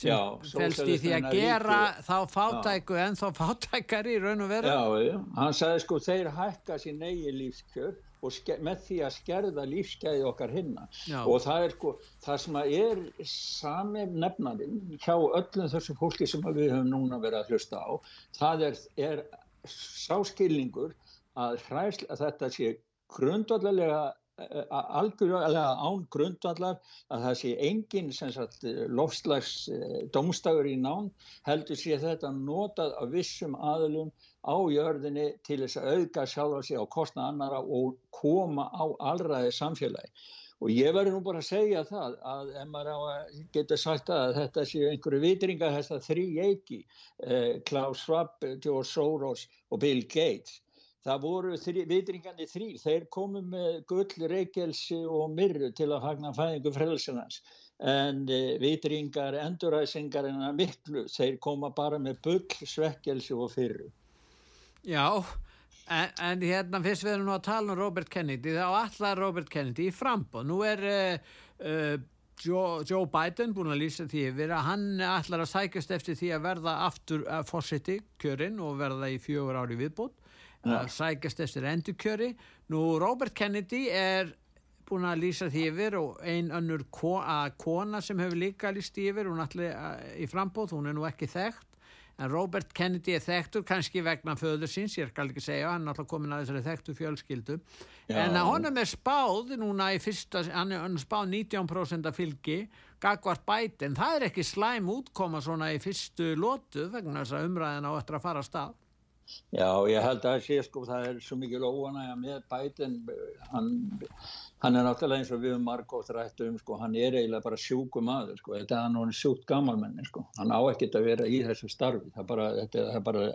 [0.00, 2.04] sem fælst í því að gera ríku.
[2.06, 3.06] þá fátæku já.
[3.06, 7.02] en þá fátækari í raun og veru Já, já, hann sagði sko þeir hækka sín
[7.02, 11.20] eigi lífskjör og með því að skerða lífskeiði okkar hinna já.
[11.24, 11.92] og það er sko
[12.26, 13.02] það sem að er
[13.32, 17.90] sami nefnarinn hjá öllum þessu fólki sem við höfum núna verið að hlusta á
[18.38, 19.24] það er, er
[19.70, 20.94] sáskilningur
[21.38, 22.70] að, hræsl, að þetta sé
[23.14, 24.00] grundvallarlega
[24.40, 26.78] eh, algjörlega án grundvallar
[27.10, 28.12] að það sé engin
[29.00, 31.10] lofslags eh, domstagur í nán
[31.48, 36.80] heldur sé þetta notað af vissum aðlum á jörðinni til þess að auðga sjálfa sig
[36.80, 40.12] á kostna annara og koma á allraði samfélagi.
[40.60, 44.64] Og ég verður nú bara að segja það að ef maður geta sagt að þetta
[44.68, 50.60] séu einhverju vitringa þess að þrý eiki eh, Klaus Schwab, George Soros og Bill Gates
[51.06, 56.32] það voru þrí, vitringandi þrý þeir komu með gull, reikelsi og myrru til að fagna
[56.36, 57.40] fæðingu frelsunans
[57.80, 61.06] en eh, vitringar enduræsingar en að miklu.
[61.08, 63.88] Þeir koma bara með bull, svekkelsi og fyrru
[64.86, 65.06] Já
[65.90, 69.48] En, en hérna fyrst við erum nú að tala um Robert Kennedy þá allar Robert
[69.50, 71.30] Kennedy í frambóð nú er uh,
[71.66, 71.96] uh,
[72.40, 76.30] Joe, Joe Biden búin að lýsa því yfir að hann allar að sækast eftir því
[76.36, 80.14] að verða aftur að fórseti kjörin og verða í fjögur ári viðbútt
[80.62, 80.84] ja.
[80.86, 82.30] sækast eftir endur kjöri
[82.70, 84.30] nú Robert Kennedy er
[84.86, 87.16] búin að lýsa því yfir og ein önnur ko
[87.58, 89.74] kona sem hefur líka lýst yfir hún allir
[90.22, 91.69] í frambóð, hún er nú ekki þekkt
[92.20, 95.94] en Robert Kennedy er þekktur kannski vegna föður síns, ég skal ekki segja hann er
[95.94, 97.56] alltaf komin að þessari þekktu fjölskyldu.
[98.10, 98.18] Já.
[98.24, 102.60] en honum er spáð núna í fyrsta, hann er spáð 19% af fylgi,
[103.00, 103.96] Gagvart Biden.
[103.96, 108.18] Það er ekki slæm útkoma svona í fyrstu lótu vegna þess að umræðina á eftir
[108.18, 108.78] að fara að stað.
[109.54, 112.96] Já, ég held að það sé sko, það er svo mikið óanægja með Biden.
[113.52, 113.70] Hann
[114.60, 118.02] hann er náttúrulega eins og við margótt rættu um sko, hann er eiginlega bara sjúku
[118.04, 121.28] maður sko, þetta er hann og hann sjúkt gammalmenni sko, hann á ekkert að vera
[121.28, 122.10] í þessu starfi.
[122.14, 123.26] Það er bara, þetta er bara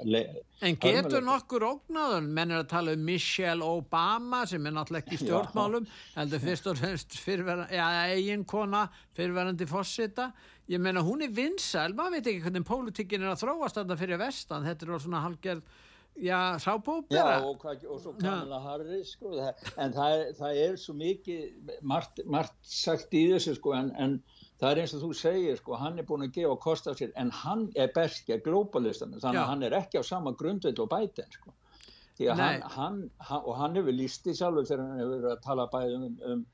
[0.69, 5.21] En getur nokkur ógnáðun menn er að tala um Michelle Obama sem er náttúrulega ekki
[5.23, 8.85] stjórnmálum heldur fyrst og fremst eiginkona
[9.17, 10.29] fyrirverandi fósita
[10.69, 14.21] ég menna hún er vinsæl, maður veit ekki hvernig pólitíkin er að þróast þetta fyrir
[14.21, 15.61] vestan, þetta er svona halgerð
[16.15, 17.19] Já, sábópera.
[17.19, 21.73] Já, og, hvað, og svo Kamala Harris, sko, það, en það, það er svo mikið,
[21.84, 24.15] margt, margt sagt í þessu, sko, en, en
[24.62, 27.12] það er eins og þú segir, sko, hann er búin að gefa kost af sér,
[27.19, 31.36] en hann er berskja globalistanum, þannig að hann er ekki á sama grundveld og bæten,
[31.36, 31.51] sko.
[32.15, 35.43] Því að hann, hann, hann, og hann hefur lístið sjálfur þegar hann hefur verið að
[35.43, 36.45] tala bæði um, um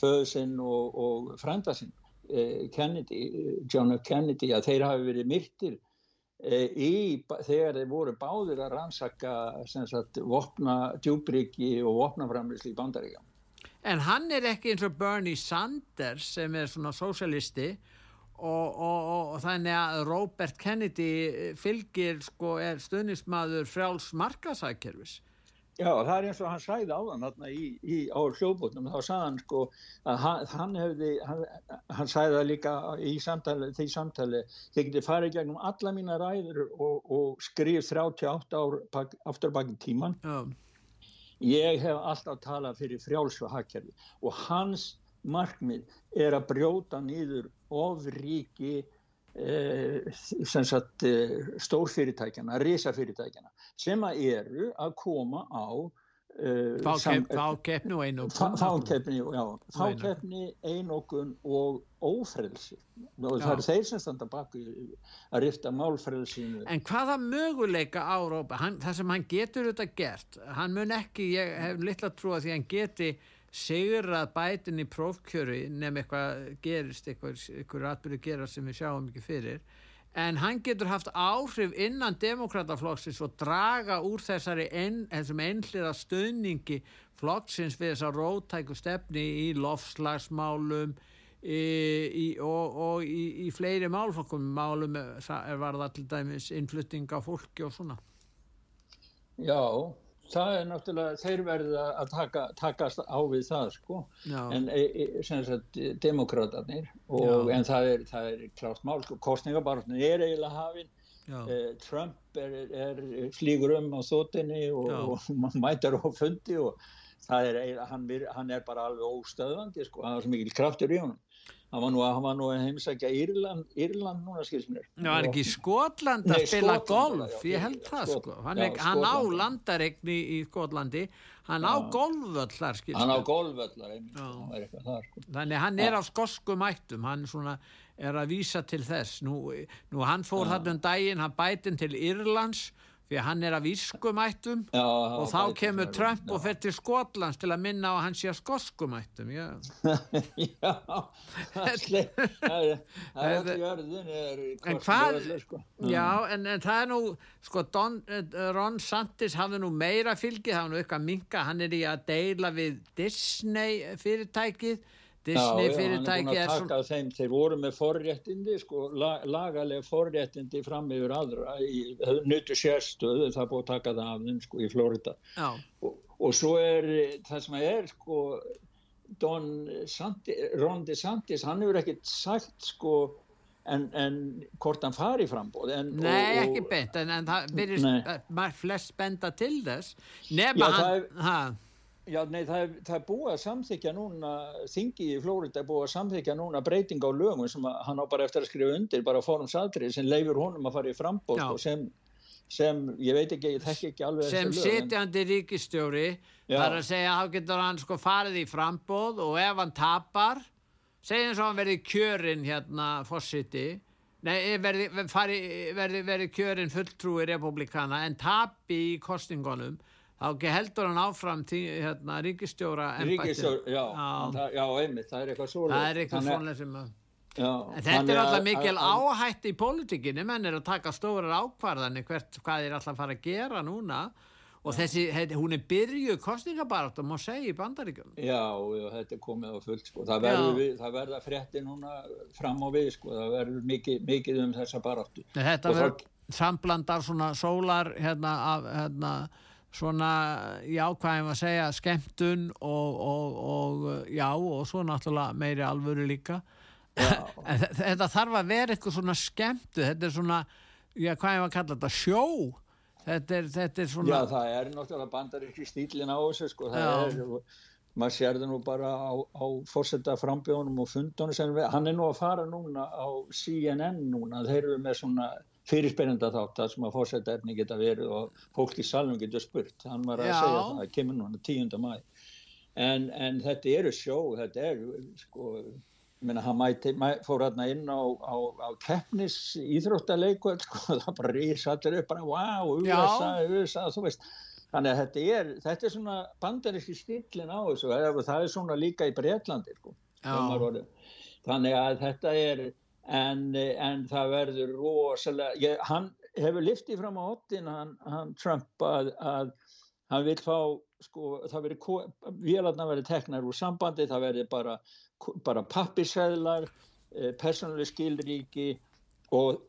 [0.00, 1.92] föðsinn og, og frendasinn,
[2.32, 3.20] eh, Kennedy,
[3.68, 4.00] John F.
[4.08, 5.89] Kennedy, að þeir hafi verið myrtir Eh,
[6.40, 9.32] í, þegar þeir voru báðir að rannsaka
[9.68, 13.26] sagt, vopna djúbriki og vopnaframlisli í bandaríkjum.
[13.90, 17.70] En hann er ekki eins og Bernie Sanders sem er svona sósialisti
[18.40, 25.20] og, og, og þannig að Robert Kennedy fylgir sko er stuðnismadur frjáls markasækjörfis
[25.78, 29.26] Já, það er eins og hann sæði á þann þarna í, í, hljóðbútnum, þá sagði
[29.26, 29.60] hann sko
[30.10, 31.44] að hann, hann hefði, hann,
[31.98, 34.42] hann sæði það líka í samtali, því samtali,
[34.74, 39.78] þið getið farið gegnum alla mína ræður og, og skrif 38 ár bak, aftur baki
[39.80, 40.18] tíman.
[40.24, 40.42] Já.
[41.40, 44.90] Ég hef alltaf talað fyrir frjálsva hakkerfi og hans
[45.24, 48.99] markmið er að brjóta nýður ofríki Eh,
[50.64, 57.94] sagt, eh, stórfyrirtækjana, risafyrirtækjana sem að eru að koma á uh, fákeppni
[59.76, 62.76] fákeppni, einokun og ófrelsi.
[63.22, 64.64] Og það eru þeir sem standa baki
[65.30, 66.64] að rifta málfrelsinu.
[66.68, 71.54] En hvaða möguleika á Rópa, það sem hann getur þetta gert, hann mun ekki ég
[71.66, 73.14] hef litla trú að því hann geti
[73.50, 79.22] sigrað bætin í prófkjöru nefn eitthvað gerist eitthvað, eitthvað atbyrðu gera sem við sjáum ekki
[79.24, 79.62] fyrir.
[80.18, 86.80] En hann getur haft áhrif innan demokrataflokksins og draga úr þessari ein, einhliða stöðningi
[87.20, 90.96] flokksins við þessa rótæku stefni í lofslagsmálum
[91.42, 91.62] í,
[92.10, 97.66] í, og, og í, í fleiri málflokkum málum var það til dæmis innflutting af fólki
[97.66, 97.98] og svona.
[99.40, 99.62] Já
[100.30, 103.98] það er náttúrulega, þeir verða að taka, takast á við það sko.
[104.30, 104.40] Já.
[104.56, 106.88] en e, e, sem sagt demokrátarnir
[107.56, 110.90] en það er, það er klátt mál sko, kostningabarfnir er eiginlega hafinn
[111.40, 113.02] eh, Trump er, er
[113.36, 115.30] flýgur um á þóttinni og, og
[115.64, 116.78] mætar á fundi og
[117.26, 120.94] það er eiginlega, hann, hann er bara alveg óstöðvandi sko, hann har svo mikil kraftur
[120.94, 121.18] í honum
[121.70, 125.28] hann var nú að, nú að heimsækja Írland, Írland núna skils mér Já, hann er
[125.28, 128.62] ekki í Skotland að Nei, spila Skotland, golf, já, ég held það Skot, sko hann,
[128.64, 131.04] já, hann á landaregni í Skotlandi.
[131.50, 131.70] Hann já.
[131.70, 133.94] á golfvöll þar skils hann á golfvöllar
[135.06, 135.22] sko.
[135.34, 137.06] þannig hann er á skoskum ættum.
[137.08, 137.56] Hann svona
[137.98, 139.22] er að vísa til þess.
[139.26, 139.40] Nú,
[139.90, 142.70] nú hann fór þarna um daginn hann bætin til Írlands
[143.10, 146.32] því hann er af ískumættum já, og þá kemur Trump já.
[146.34, 149.46] og fer til Skotlands til að minna á að hann sé að skoskumættum já
[150.46, 150.74] já
[151.50, 155.62] það er ekki verðin en hvað sko.
[155.90, 157.00] já en, en það er nú
[157.50, 161.66] sko Don, eh, Ron Santis hafði nú meira fylgið, það var nú eitthvað minga hann
[161.66, 164.78] er í að deila við Disney fyrirtækið
[165.26, 171.56] Disney fyrirtæki er svona þeim, þeir voru með forréttindi sko, lagalega forréttindi fram yfir aðra
[172.24, 175.16] nuttu sérstöðu það er búið að taka það af þeim sko, í Florida.
[175.84, 176.88] Og, og svo er
[177.28, 178.20] það sem er sko
[179.20, 179.50] Don
[179.90, 182.94] Santi, Ron DeSantis hann hefur ekkert sagt sko
[183.68, 184.20] en, en
[184.62, 189.32] hvort hann fari frambóð en, Nei og, ekki beint en, en það verður flest spenda
[189.36, 189.98] til þess
[190.30, 191.58] nefna hann það
[192.10, 194.30] Já, nei, það er, það er búið að samþykja núna,
[194.72, 198.04] þingi í Flórida er búið að samþykja núna breyting á lögum sem að, hann á
[198.10, 201.60] bara eftir að skrifa undir, bara fórumsadrið sem leifur honum að fara í frambóð og
[201.62, 201.84] sem,
[202.50, 205.28] sem, ég veit ekki, ég þekk ekki alveg sem setjandi en...
[205.30, 206.08] ríkistjóri
[206.48, 210.42] þar að segja að þá getur hann sko farið í frambóð og ef hann tapar
[211.06, 213.68] segjum svo hann verði kjörinn hérna fórsiti
[214.20, 215.36] Nei, verði, verði,
[215.72, 219.78] verði, verði kjörin fulltrúi republikana en tapi í kostingunum
[220.20, 223.84] þá heldur hann áfram til hérna, ríkistjóra ríkistjóra, já,
[224.36, 226.96] það, já, einmitt það er eitthvað svoleið það er eitthvað svoleið sem að
[227.38, 227.50] Já,
[227.86, 232.66] þetta er alltaf mikil áhætt í pólitíkinni, menn er að taka stórar ákvarðanir hvert hvað
[232.66, 234.00] er alltaf að fara að gera núna.
[234.60, 235.06] Og þessi,
[235.38, 238.42] hún er byrjuð kostningabarat og segja í bandaríkjum Já,
[238.76, 240.02] já, þetta er komið á fullt sko.
[240.04, 241.94] það verður verða frétti núna
[242.36, 243.14] fram á við, sko.
[243.14, 245.24] það verður mikið, mikið um þessa baráttu.
[245.32, 249.14] Þetta verður sambland af svona sólar hérna af hérna
[249.74, 250.10] svona,
[250.66, 255.64] já, hvað ég var að segja skemmtun og, og, og já, og svo náttúrulega meiri
[255.66, 256.40] alvöru líka.
[257.80, 260.40] Þetta þarf að vera eitthvað svona skemmtu þetta er svona,
[260.98, 262.26] já, hvað ég var að kalla þetta sjó.
[263.00, 266.82] Þetta er, þetta er svona Já, það er náttúrulega bandaríkri stílin á þessu, sko, það
[266.84, 267.24] já.
[267.24, 272.06] er maður sér það nú bara á, á fórsetta frambjónum og fundunum hann er nú
[272.06, 275.30] að fara núna á CNN núna, þeir eru með svona
[275.70, 279.76] fyrirspennenda þátt það sem að fórsetta efni geta verið og fólk í salum getur spurt.
[279.86, 280.36] Hann var að Já.
[280.40, 281.78] segja það, það kemur núna 10.
[281.80, 281.92] mæ
[282.78, 284.82] en, en þetta eru sjó þetta er
[285.18, 285.54] sko
[286.20, 291.34] minna hann mæti, mæ, fór hérna inn á, á, á keppnis íþróttaleiku sko, það bara
[291.36, 294.26] rýrsaður upp bara wow, USA, USA, þú veist.
[294.70, 299.08] Þannig að þetta er, þetta er svona bandaríski stílin á þessu það er svona líka
[299.08, 299.94] í Breitlandi sko,
[301.48, 302.62] þannig að þetta er
[303.10, 308.84] en, en það verður rosalega, ég, hann hefur liftið fram á ottin hann, hann Trump
[308.86, 309.54] að, að
[310.10, 310.58] hann vil fá
[311.02, 314.76] sko, það verður vélarna verður teknar úr sambandi, það verður bara,
[315.46, 318.70] bara pappisæðlar eh, persónuleg skilríki
[319.34, 319.60] og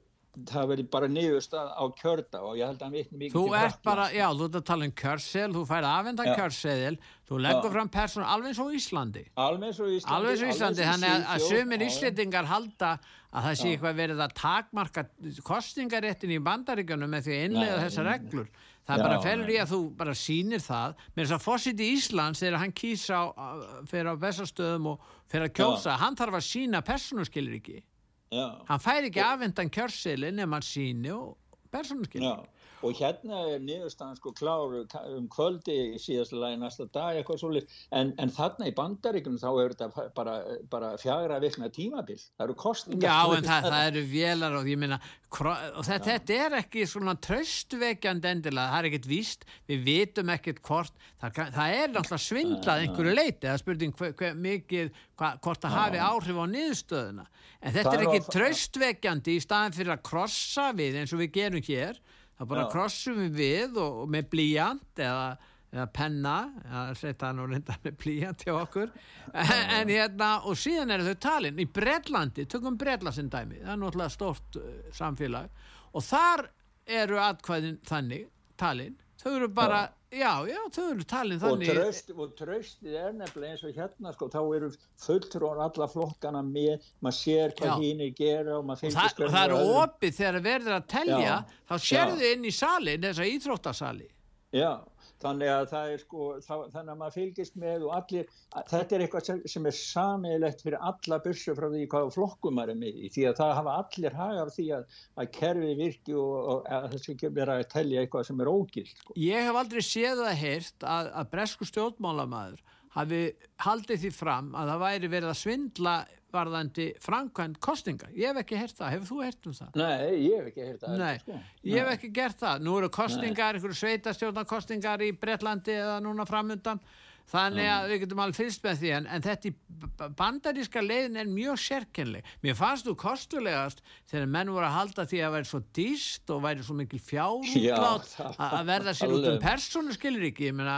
[0.47, 3.81] það verður bara niðurstað á kjörda og ég held að hann vitni mikið Þú ert
[3.83, 6.93] bara, já, þú ert að tala um kjörseðil, þú færði aðvenda kjörseðil,
[7.27, 9.25] þú leggur fram persónu alveg og Íslandi.
[9.35, 10.15] Alveg og Íslandi.
[10.15, 12.93] Alveg eins og Íslandi, þannig að, að sömur íslendingar halda
[13.31, 13.71] að það sé já.
[13.75, 15.03] eitthvað verið að takmarka
[15.47, 18.49] kostningaréttin í bandaríkjunum með því að innlega þessar reglur.
[18.81, 21.89] Það er bara felur í að þú bara sínir það, með þess að fósitt í
[21.95, 23.19] Íslands þegar hann kýsa
[23.91, 27.85] fyrir á bestastöðum og fyrir að kjósa, hann þarf að sína.
[28.31, 28.47] Já.
[28.63, 31.33] hann fær ekki afhendan kjörsilin ef mann síni og
[31.71, 32.45] persónuskilning
[32.81, 34.83] og hérna er niðurstaðan sko kláru
[35.15, 39.75] um kvöldi síðastlega í næsta dag eitthvað svolítið en, en þarna í bandaríkunum þá er
[39.75, 40.35] þetta bara,
[40.71, 42.17] bara fjagra vikna tímabil.
[42.17, 44.99] Það eru kostningar Já en það, það eru vélar og ég minna
[45.31, 49.45] og þetta, þetta er ekki svona tröstveikjand endilega, það er ekkert víst.
[49.69, 54.41] Við vitum ekkert hvort það, það er náttúrulega svindlað einhverju leiti það spurning hver, hver
[54.47, 54.89] mikið
[55.21, 57.27] hva, hvort það hafi áhrif á niðurstöðuna.
[57.61, 61.65] En þetta er ekki tröstveikjandi í staðin fyrir að krossa við eins og við gerum
[61.67, 62.01] hér
[62.41, 65.27] þá bara krossum við við og, og með blíjant eða,
[65.69, 68.91] eða penna það setja nú reynda með blíjant hjá okkur.
[69.31, 73.81] En, en hérna og síðan eru þau talin í Breitlandi tökum Breitlandsin dæmi, það er
[73.83, 75.63] náttúrulega stort uh, samfélag.
[75.93, 76.47] Og þar
[76.89, 81.69] eru atkvæðin þannig talin, þau eru bara Já Já, já, þau eru talin þannig.
[81.71, 84.69] Og, tröst, og tröstið er nefnilega eins og hérna, sko, þá eru
[84.99, 89.21] fulltrúan alla flokkana með, maður sér hvað hinn er gera og maður finnst það.
[89.23, 91.35] Og það eru opið þegar verður að telja, já,
[91.71, 94.09] þá sérðu inn í salin, þessa íþróttasali.
[94.51, 94.71] Já,
[95.21, 98.31] þannig að það er sko þá, þannig að maður fylgist með og allir
[98.71, 102.99] þetta er eitthvað sem er samilegt fyrir alla börsu frá því hvað flokkum er með
[103.15, 107.05] því að það hafa allir hagað því að, að kerfi virki og, og að það
[107.05, 109.17] sé ekki verið að tellja eitthvað sem er ógild sko.
[109.21, 112.63] Ég hef aldrei séð það heirt að, að bresku stjórnmálamæður
[112.95, 113.21] hafi
[113.63, 115.95] haldið því fram að það væri verið að svindla
[116.31, 118.09] varðandi framkvæmt kostinga.
[118.15, 118.91] Ég hef ekki hert það.
[118.95, 119.79] Hefur þú hert um það?
[119.81, 120.97] Nei, ég hef ekki hert það.
[121.01, 121.39] Nei, sko.
[121.67, 122.65] ég hef ekki gert það.
[122.67, 126.79] Nú eru kostingar, einhverju sveitastjórnarkostingar í Breitlandi eða núna framöndan
[127.31, 131.59] þannig að við getum alveg fyrst með því en, en þetta bandaríska leiðin er mjög
[131.63, 132.27] sérkennleg.
[132.43, 136.41] Mér fannst þú kostulegast þegar menn voru að halda því að væri svo dýst og
[136.45, 140.77] væri svo mikil fjárútlátt að verða sér út um persónu skilir ekki, ég meina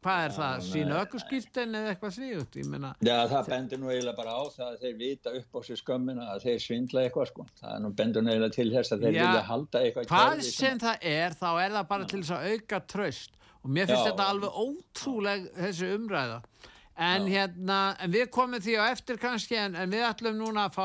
[0.00, 4.16] hvað er það, sína ökkurskýrtin eða eitthvað svíut, ég meina Já, það bendur nú eiginlega
[4.20, 7.48] bara á það að þeir vita upp á sér skömmina að þeir svindla eitthvað sko,
[7.60, 10.10] það er nú bendur nú eiginlega til þess að þeir Já, vilja halda eitthvað
[13.60, 14.10] Og mér finnst Já.
[14.12, 16.40] þetta alveg ótrúleg þessi umræða.
[17.00, 20.76] En hérna, en við komum því á eftir kannski en, en við ætlum núna að
[20.76, 20.84] fá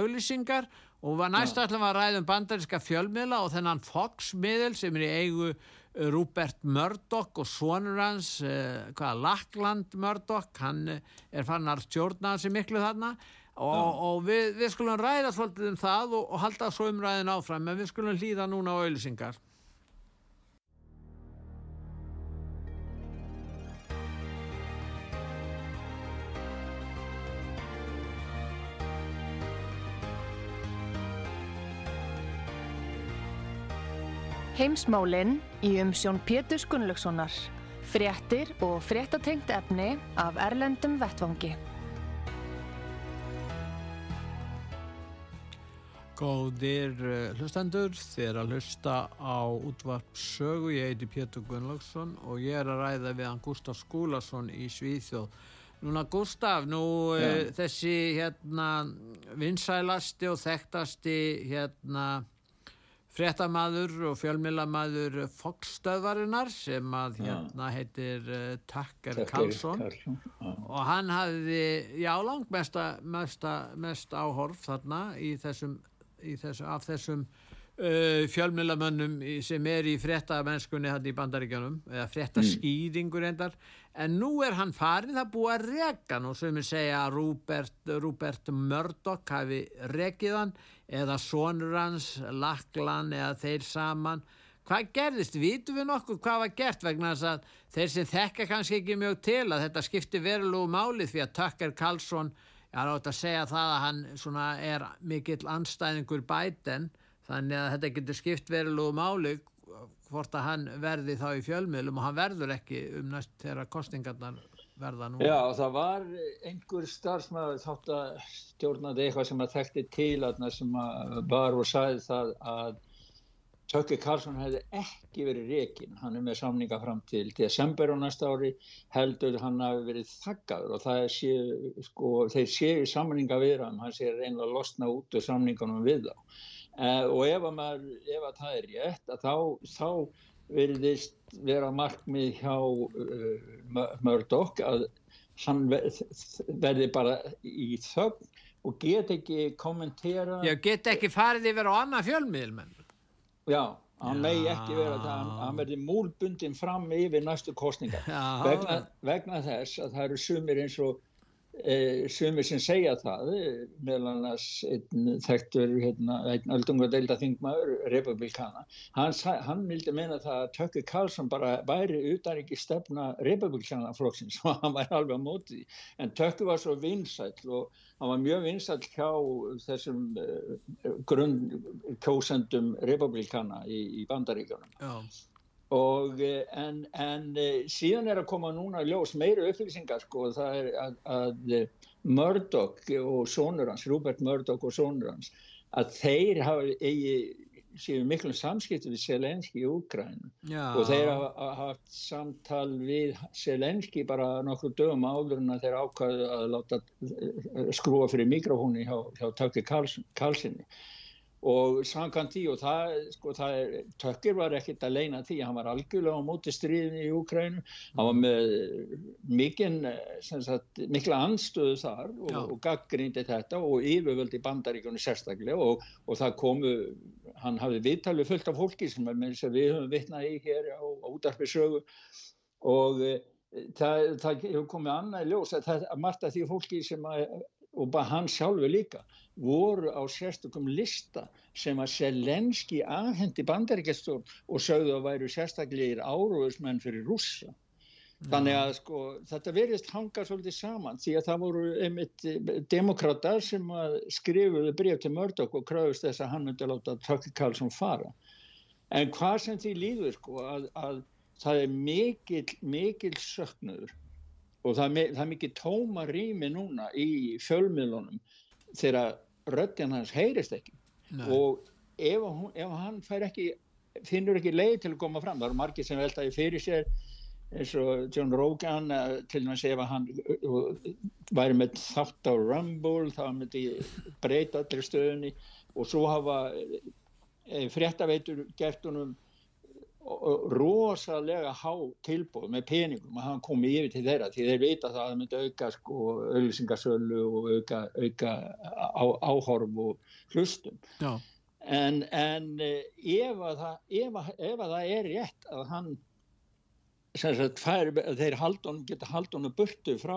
[0.00, 0.68] auðlýsingar
[1.02, 5.50] og næst ætlum að ræða um bandarinska fjölmiðla og þennan Fox-miðl sem er í eigu
[5.50, 10.48] uh, Rupert Murdoch og sonur hans uh, hvaða Lackland Murdoch.
[10.62, 13.16] Hann er fann að stjórna hans í miklu þarna.
[13.52, 17.68] Og, og við, við skulum ræða svolítið um það og, og halda svo umræðin áfram.
[17.68, 19.36] En við skulum hlýða núna á auðlýsingar
[34.62, 37.34] Heimsmálinn í umsjón Pétur Gunnlaugssonar.
[37.90, 41.50] Fréttir og fréttatengt efni af Erlendum Vettvangi.
[46.14, 50.70] Góðir uh, hlustendur, þér að hlusta á útvart sögu.
[50.76, 55.26] Ég heiti Pétur Gunnlaugsson og ég er að ræða við hann Gustaf Skúlason í Svíþjóð.
[55.82, 56.84] Núna Gustaf, nú
[57.16, 58.68] uh, þessi hérna
[59.42, 61.18] vinsælasti og þekktasti
[61.50, 62.12] hérna
[63.12, 69.84] fréttamaður og fjölmilamaður Fox-stöðvarinnar sem að hérna heitir uh, Tucker Carlson.
[70.40, 71.62] Og hann hafði,
[72.00, 75.76] já, langt mesta, mesta, mest áhorf þarna í þessum,
[76.24, 83.28] í þessu, af þessum uh, fjölmilamönnum sem er í fréttamennskunni hann í bandaríkjónum, eða fréttaskýringur
[83.28, 83.56] endar,
[83.92, 87.18] en nú er hann farin það búið að rega nú sem við segja að
[88.00, 90.56] Rupert Murdoch hafi regið hann
[90.92, 94.22] eða sonur hans, Laklan eða þeir saman.
[94.68, 95.36] Hvað gerðist?
[95.40, 99.20] Vítum við nokkuð hvað var gert vegna þess að þeir sem þekka kannski ekki mjög
[99.26, 102.32] til að þetta skipti verulegu máli því að Tucker Carlson,
[102.70, 104.02] ég har átt að segja það að hann
[104.68, 106.90] er mikill anstæðingur bæten
[107.26, 109.34] þannig að þetta getur skipt verulegu máli
[110.12, 114.38] hvort að hann verði þá í fjölmiðlum og hann verður ekki um næst þegar kostingarnar
[114.82, 115.20] verða nú?
[115.24, 116.06] Já, það var
[116.50, 121.68] einhver starfsmæður þátt að stjórnandi eitthvað sem að þekkti til aðna sem að var og
[121.68, 122.80] sagði það að
[123.72, 128.28] Tökki Karlsson hefði ekki verið rekin, hann er með samninga fram til desember á næsta
[128.28, 128.50] ári,
[128.92, 131.30] heldur hann hafi verið þakkaður og það sé,
[131.86, 136.10] sko, þeir séu samninga við hann, hann sé reynilega að losna út úr samningunum við
[136.10, 136.36] þá.
[136.72, 139.34] Uh, og ef að, maður, ef að það er rétt, þá,
[139.78, 139.88] þá
[140.54, 144.86] veriðist vera markmið hjá uh, Murdoch að
[145.46, 148.28] hann verði bara í þögn
[148.62, 150.38] og get ekki kommentera.
[150.46, 152.76] Já, get ekki farið yfir á annað fjölmiðl, menn.
[153.50, 153.74] Já,
[154.04, 158.06] hann megi ekki vera það, hann verði múlbundin fram yfir næstu kostningar
[158.44, 161.00] vegna, vegna þess að það eru sumir eins og
[162.08, 163.28] sumir sem segja það,
[163.84, 168.64] meðal annars einn þekktur, hérna, einn öldungadeilda þingmaður, republikana,
[168.96, 169.12] hann,
[169.46, 174.64] hann vildi meina það að Tökki Karlsson bara væri utan ekki stefna republikana flokksins og
[174.64, 175.60] hann væri alveg á móti,
[176.00, 179.10] en Tökki var svo vinsæll og hann var mjög vinsall hjá
[179.66, 184.72] þessum uh, grunnkjósendum republikana í, í bandaríkjunum
[185.72, 190.28] og eh, en, en eh, síðan er að koma núna ljós meiri upplýsingar sko.
[190.36, 191.56] Það er að, að
[192.02, 195.30] Murdoch og sonur hans, Rupert Murdoch og sonur hans
[195.78, 197.14] að þeir hafa eigi
[197.80, 200.28] séu miklum samskipti við Selenski í Úkrænu
[200.76, 206.44] og þeir hafa haft samtal við Selenski bara nokkur dögum áður en þeir ákvaðu að
[206.52, 210.66] láta eh, skrúa fyrir mikrofónu hjá, hjá Tökki Karlssoni
[211.42, 215.56] og samkvæmt því og það, sko, það er, Tökkir var ekkert að leina því, hann
[215.56, 217.62] var algjörlega á móti stríðin í Úkrænu,
[217.96, 218.52] hann var með
[219.26, 219.80] mikinn,
[220.22, 226.36] sagt, mikla anstöðu þar og, og gaggrindi þetta og yfirvöldi bandaríkunni sérstaklega og, og það
[226.44, 226.76] komu,
[227.42, 231.82] hann hafði viðtalið fullt af fólki sem við höfum vitnað í hér á, á útarpisögu
[232.70, 233.16] og e,
[233.74, 237.10] það, það hefur komið annað í ljós að, það, að margt af því fólki sem
[237.10, 237.26] að,
[237.72, 239.02] og bara hann sjálfur líka
[239.36, 241.26] voru á sérstökum lista
[241.56, 247.52] sem að Selenski aðhendi bandaríkjastjórn og sögðu að væru sérstaklegir áróðusmenn fyrir rússa.
[248.22, 252.26] Þannig að sko þetta verðist hanga svolítið saman því að það voru einmitt
[252.70, 253.72] demokrata sem
[254.14, 258.12] skrifuðu breyf til Murdoch og kröðust þess að hann myndi láta Tucker Carlson fara.
[258.94, 261.02] En hvað sem því líður sko að, að
[261.42, 263.96] það er mikil, mikil söknuður
[264.62, 267.08] og það er, það er mikil tóma rými núna í
[267.42, 268.20] fjölmiðlunum
[268.78, 269.16] þegar
[269.52, 270.74] röddinn hans heyrist ekki
[271.12, 271.26] Nei.
[271.28, 271.64] og
[271.98, 273.48] ef, hún, ef hann ekki,
[274.08, 276.86] finnur ekki leið til að koma fram, það eru margir sem veltaði fyrir sér
[277.52, 280.06] eins og John Rogan eh, til og með segja að hann
[280.48, 280.70] uh,
[281.36, 283.66] væri með þátt á Rumble þá myndi
[284.24, 285.34] breyta allir stöðunni
[285.74, 289.14] og svo hafa e, fréttaveitur gert honum
[290.02, 291.72] rosalega há
[292.06, 295.18] tilbúð með peningum að hann komi yfir til þeirra því þeir vita það að það
[295.20, 295.98] myndi auka sko
[296.32, 298.32] auðvisingasölu og auka, auka
[298.72, 304.94] á, áhorf og hlustum en, en eh, ef, að það, ef, að, ef að það
[304.96, 305.90] er rétt að hann
[307.22, 310.16] sagt, fær, þeir haldun, geta haldunum burtu frá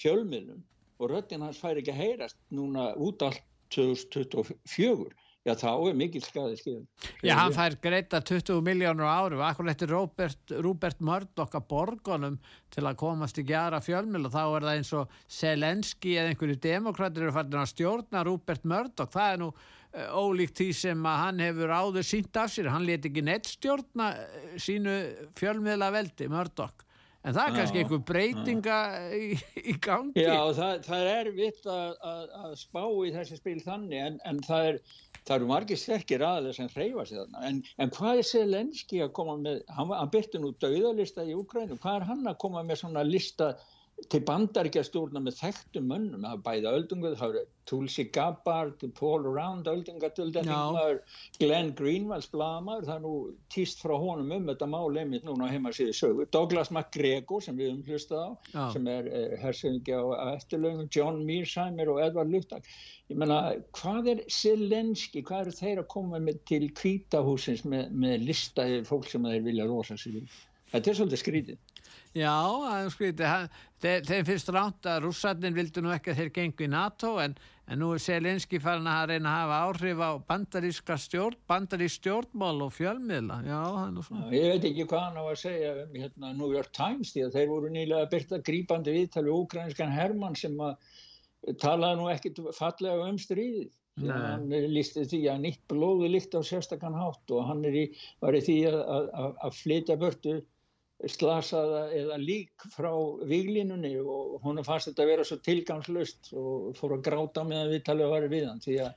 [0.00, 0.64] fjölmiðlum
[0.98, 6.22] og röttin hans fær ekki að heyrast núna út allt 2024 já þá er mikil
[6.24, 6.78] skadi skil.
[7.24, 12.38] Já, hann fær greita 20 miljónur á áru akkur eftir Robert, Robert Murdoch að borgunum
[12.72, 16.60] til að komast í gjara fjölmil og þá er það eins og Selenski eða einhverju
[16.64, 21.20] demokrater eru færðin að stjórna Robert Murdoch, það er nú uh, ólíkt því sem að
[21.26, 24.96] hann hefur áður sínt af sér, hann leti ekki neitt stjórna uh, sínu
[25.36, 26.80] fjölmiðla veldi Murdoch.
[27.24, 28.78] En það er kannski einhver breytinga
[29.16, 29.28] í,
[29.72, 30.20] í gangi.
[30.20, 34.40] Já, það, það er vitt að, að, að spá í þessi spil þannig en, en
[34.44, 34.80] það er
[35.24, 37.44] það eru margir sterkir aðeins sem hreyfa sig þarna.
[37.48, 39.62] En, en hvað er Selenski að koma með?
[39.76, 43.54] Hann, hann byrti nú dauðalista í Úkrænu hvað er hann að koma með svona lista
[44.10, 49.68] til bandaríkjastúrna með þekktum mönnum, það er bæða öldunguð það eru Tulsi Gabbard, Paul Round
[49.70, 50.98] öldungatöldeningmaður
[51.40, 53.14] Glenn Greenwalds blamaður það er nú
[53.54, 57.84] týst frá honum um þetta máleimit núna heima síðu sögu, Douglas McGregor sem við höfum
[57.88, 58.64] hlustað á, Já.
[58.74, 60.02] sem er eh, hersöðingi á
[60.34, 62.66] eftirlögum, John Mearsheimer og Edvard Luttag
[63.12, 63.40] ég menna,
[63.78, 69.08] hvað er Selenski, hvað eru þeir að koma með til kvítahúsins með, með listaði fólk
[69.12, 70.24] sem þeir vilja rosa sig
[70.74, 71.73] þetta er svolítið skrítið
[72.14, 73.48] Já, það er skrítið.
[73.84, 77.34] Þeir, finnst ránt að rússarnir vildu nú ekki að þeir gengu í NATO en,
[77.66, 82.62] en nú er Selenski farin að reyna að hafa áhrif á bandaríska stjórn, bandarísk stjórnmál
[82.64, 83.40] og fjölmiðla.
[83.48, 84.30] Já, það er nú svona.
[84.32, 87.36] Ég veit ekki hvað hann á að segja um hérna, New York Times því að
[87.36, 90.94] þeir voru nýlega byrta grípandi viðtali úgrænskan Hermann sem að
[91.60, 93.72] talaði nú ekkit fallega um stríðið.
[94.06, 97.84] Hann lísti því að nýtt blóðu líkt á sérstakann hátt og hann í,
[98.22, 100.40] var í því að, að, að flytja börtu
[101.10, 102.92] slasaða eða lík frá
[103.28, 107.74] viglínunni og hún fannst þetta að vera svo tilgangslust og fór að gráta með að
[107.74, 108.94] við tala að vera við hann því að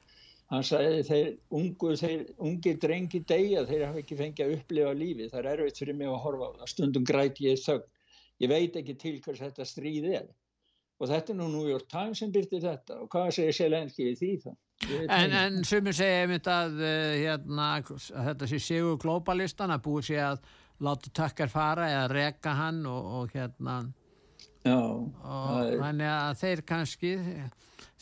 [0.47, 1.29] hann sagði þeir
[1.59, 5.81] ungu, þeir ungi drengi degja, þeir hafa ekki fengið að upplifa lífi, það er erfitt
[5.81, 7.89] fyrir mig að horfa á það, stundum græti ég þögn,
[8.45, 10.29] ég veit ekki til hvers þetta stríð er
[10.97, 14.15] og þetta er nú New York Times sem byrti þetta og hvað segir Selenski í
[14.17, 14.55] því það?
[15.09, 17.67] En, en sumur segja einmitt að uh, hérna,
[18.29, 20.41] þetta sé séu globalistan að búið sé að
[20.83, 23.79] láta takkar fara eða reka hann og, og hérna.
[24.67, 27.11] Já, og þannig að þeir kannski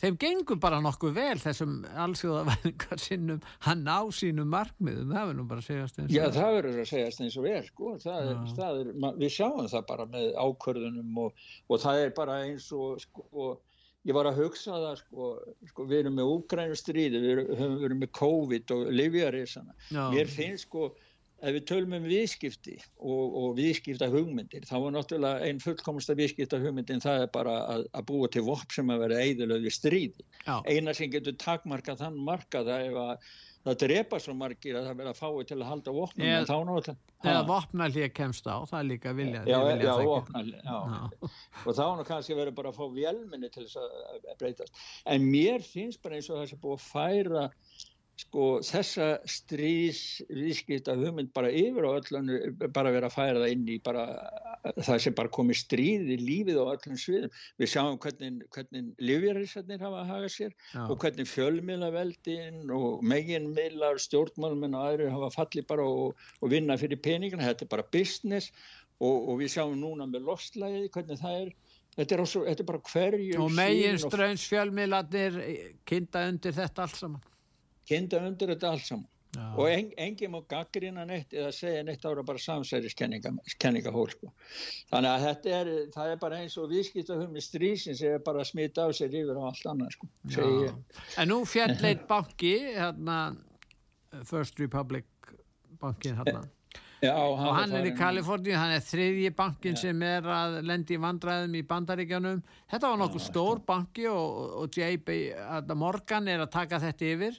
[0.00, 3.44] þeim gengur bara nokkuð vel þessum allsjóðavæðingar sinnum.
[3.66, 6.90] Hann á sínum markmiðum það verður bara að segjast eins og Já, það verður að
[6.90, 7.94] segjast eins og vel sko.
[8.16, 8.90] er, er,
[9.22, 13.48] við sjáum það bara með ákvörðunum og, og það er bara eins og sko,
[14.06, 15.32] ég var að hugsa það sko,
[15.72, 19.76] sko við erum með úgrænustríði, við höfum verið með COVID og livjarísana
[20.12, 20.90] mér finnst sko
[21.42, 26.60] ef við tölum um viðskipti og, og viðskipta hugmyndir þá er náttúrulega einn fullkomsta viðskipta
[26.62, 30.24] hugmyndin það er bara að, að búa til vopp sem að vera eidulöð við stríði.
[30.46, 30.56] Já.
[30.64, 33.28] eina sem getur takmarkað þann marka það er að
[33.66, 37.32] það drepa svo margir að það verða fáið til að halda vopnum eða, þá náttúrulega
[37.32, 42.08] eða vopnalíð kemst á, það er líka vilja já, vilja já, vopnalíð og þá náttúrulega
[42.12, 44.82] kannski verður bara að fá vélminni til þess að breytast.
[45.10, 47.44] En mér finnst bara eins og það sem búið að færa
[48.16, 53.76] sko þessa stríðsvískipta hugmynd bara yfir á öllu bara vera að færa það inn í
[53.84, 54.04] bara
[54.86, 57.34] það sem bara komi stríð í lífið á öllum sviðum.
[57.60, 60.80] Við sjáum hvernig, hvernig livjarísarnir hafa að haga sér Já.
[60.86, 67.02] og hvernig fjölmiðlaveldin og meginmiðlar, stjórnmálmenn og aðri hafa fallið bara og, og vinna fyrir
[67.04, 67.46] peningina.
[67.50, 68.50] Þetta er bara business
[68.96, 71.54] og, og við sjáum núna með loslæði hvernig það er
[71.96, 75.38] Þetta er, også, þetta er bara hverju og megin ströns fjölmiðlarnir
[75.88, 77.22] kynnta undir þetta alls saman
[77.88, 79.10] kinda undir þetta allt saman.
[79.36, 79.46] Já.
[79.58, 84.30] og en, enginn má gaggrina neitt eða segja neitt ára bara samsæriskenningahól sko.
[84.92, 88.86] þannig að þetta er það er bara eins og viðskiptahummi strísins er bara að smita
[88.88, 90.10] á sér yfir og allt annað sko,
[91.20, 93.18] En nú fjalleitt banki hérna
[94.24, 95.04] First Republic
[95.80, 96.46] bankin hérna.
[97.04, 99.82] Já, og hann er í Kaliforníu, hann er þriðji bankin ja.
[99.82, 102.40] sem er að lendi í vandræðum í bandaríkjanum
[102.72, 105.18] þetta var nokkuð stór banki og, og JB
[105.76, 107.36] Morgan er að taka þetta yfir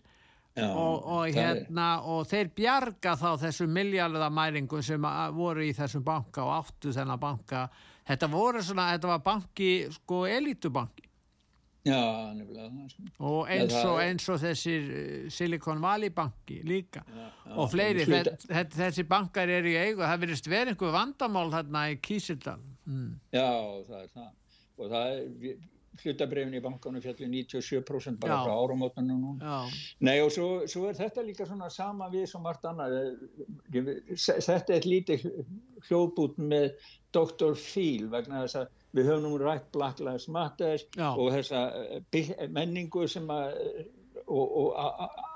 [0.65, 6.55] og, og, hérna, og þeir bjarga þá þessu miljardaðamæringum sem voru í þessum banka og
[6.61, 7.67] áttu þennan banka.
[8.07, 11.07] Þetta voru svona, þetta var banki sko elitubanki
[11.87, 12.67] Já, nefnilega
[13.23, 17.03] og eins og, eins og þessir eh, Silicon Valley banki líka.
[17.07, 21.47] Já, já, og fleiri, þe þessi bankar eru í eigu, það verist verið einhver vandamál
[21.53, 23.09] þarna í Kísildal mm.
[23.35, 23.47] Já,
[23.87, 24.29] það er það.
[24.77, 25.57] Og það er
[26.03, 29.41] hlutabrefin í bankanum fjallir 97% bara frá árumótanum
[30.05, 32.97] Nei og svo, svo er þetta líka svona sama við sem vart annað
[33.73, 35.27] þetta er lítið
[35.87, 36.71] hljóðbút með
[37.15, 37.55] Dr.
[37.57, 41.09] Phil vegna þess að við höfum nú rætt Black Lives Matter Já.
[41.11, 41.67] og þessa
[41.99, 43.55] eh, menningu sem að
[44.27, 44.67] og, og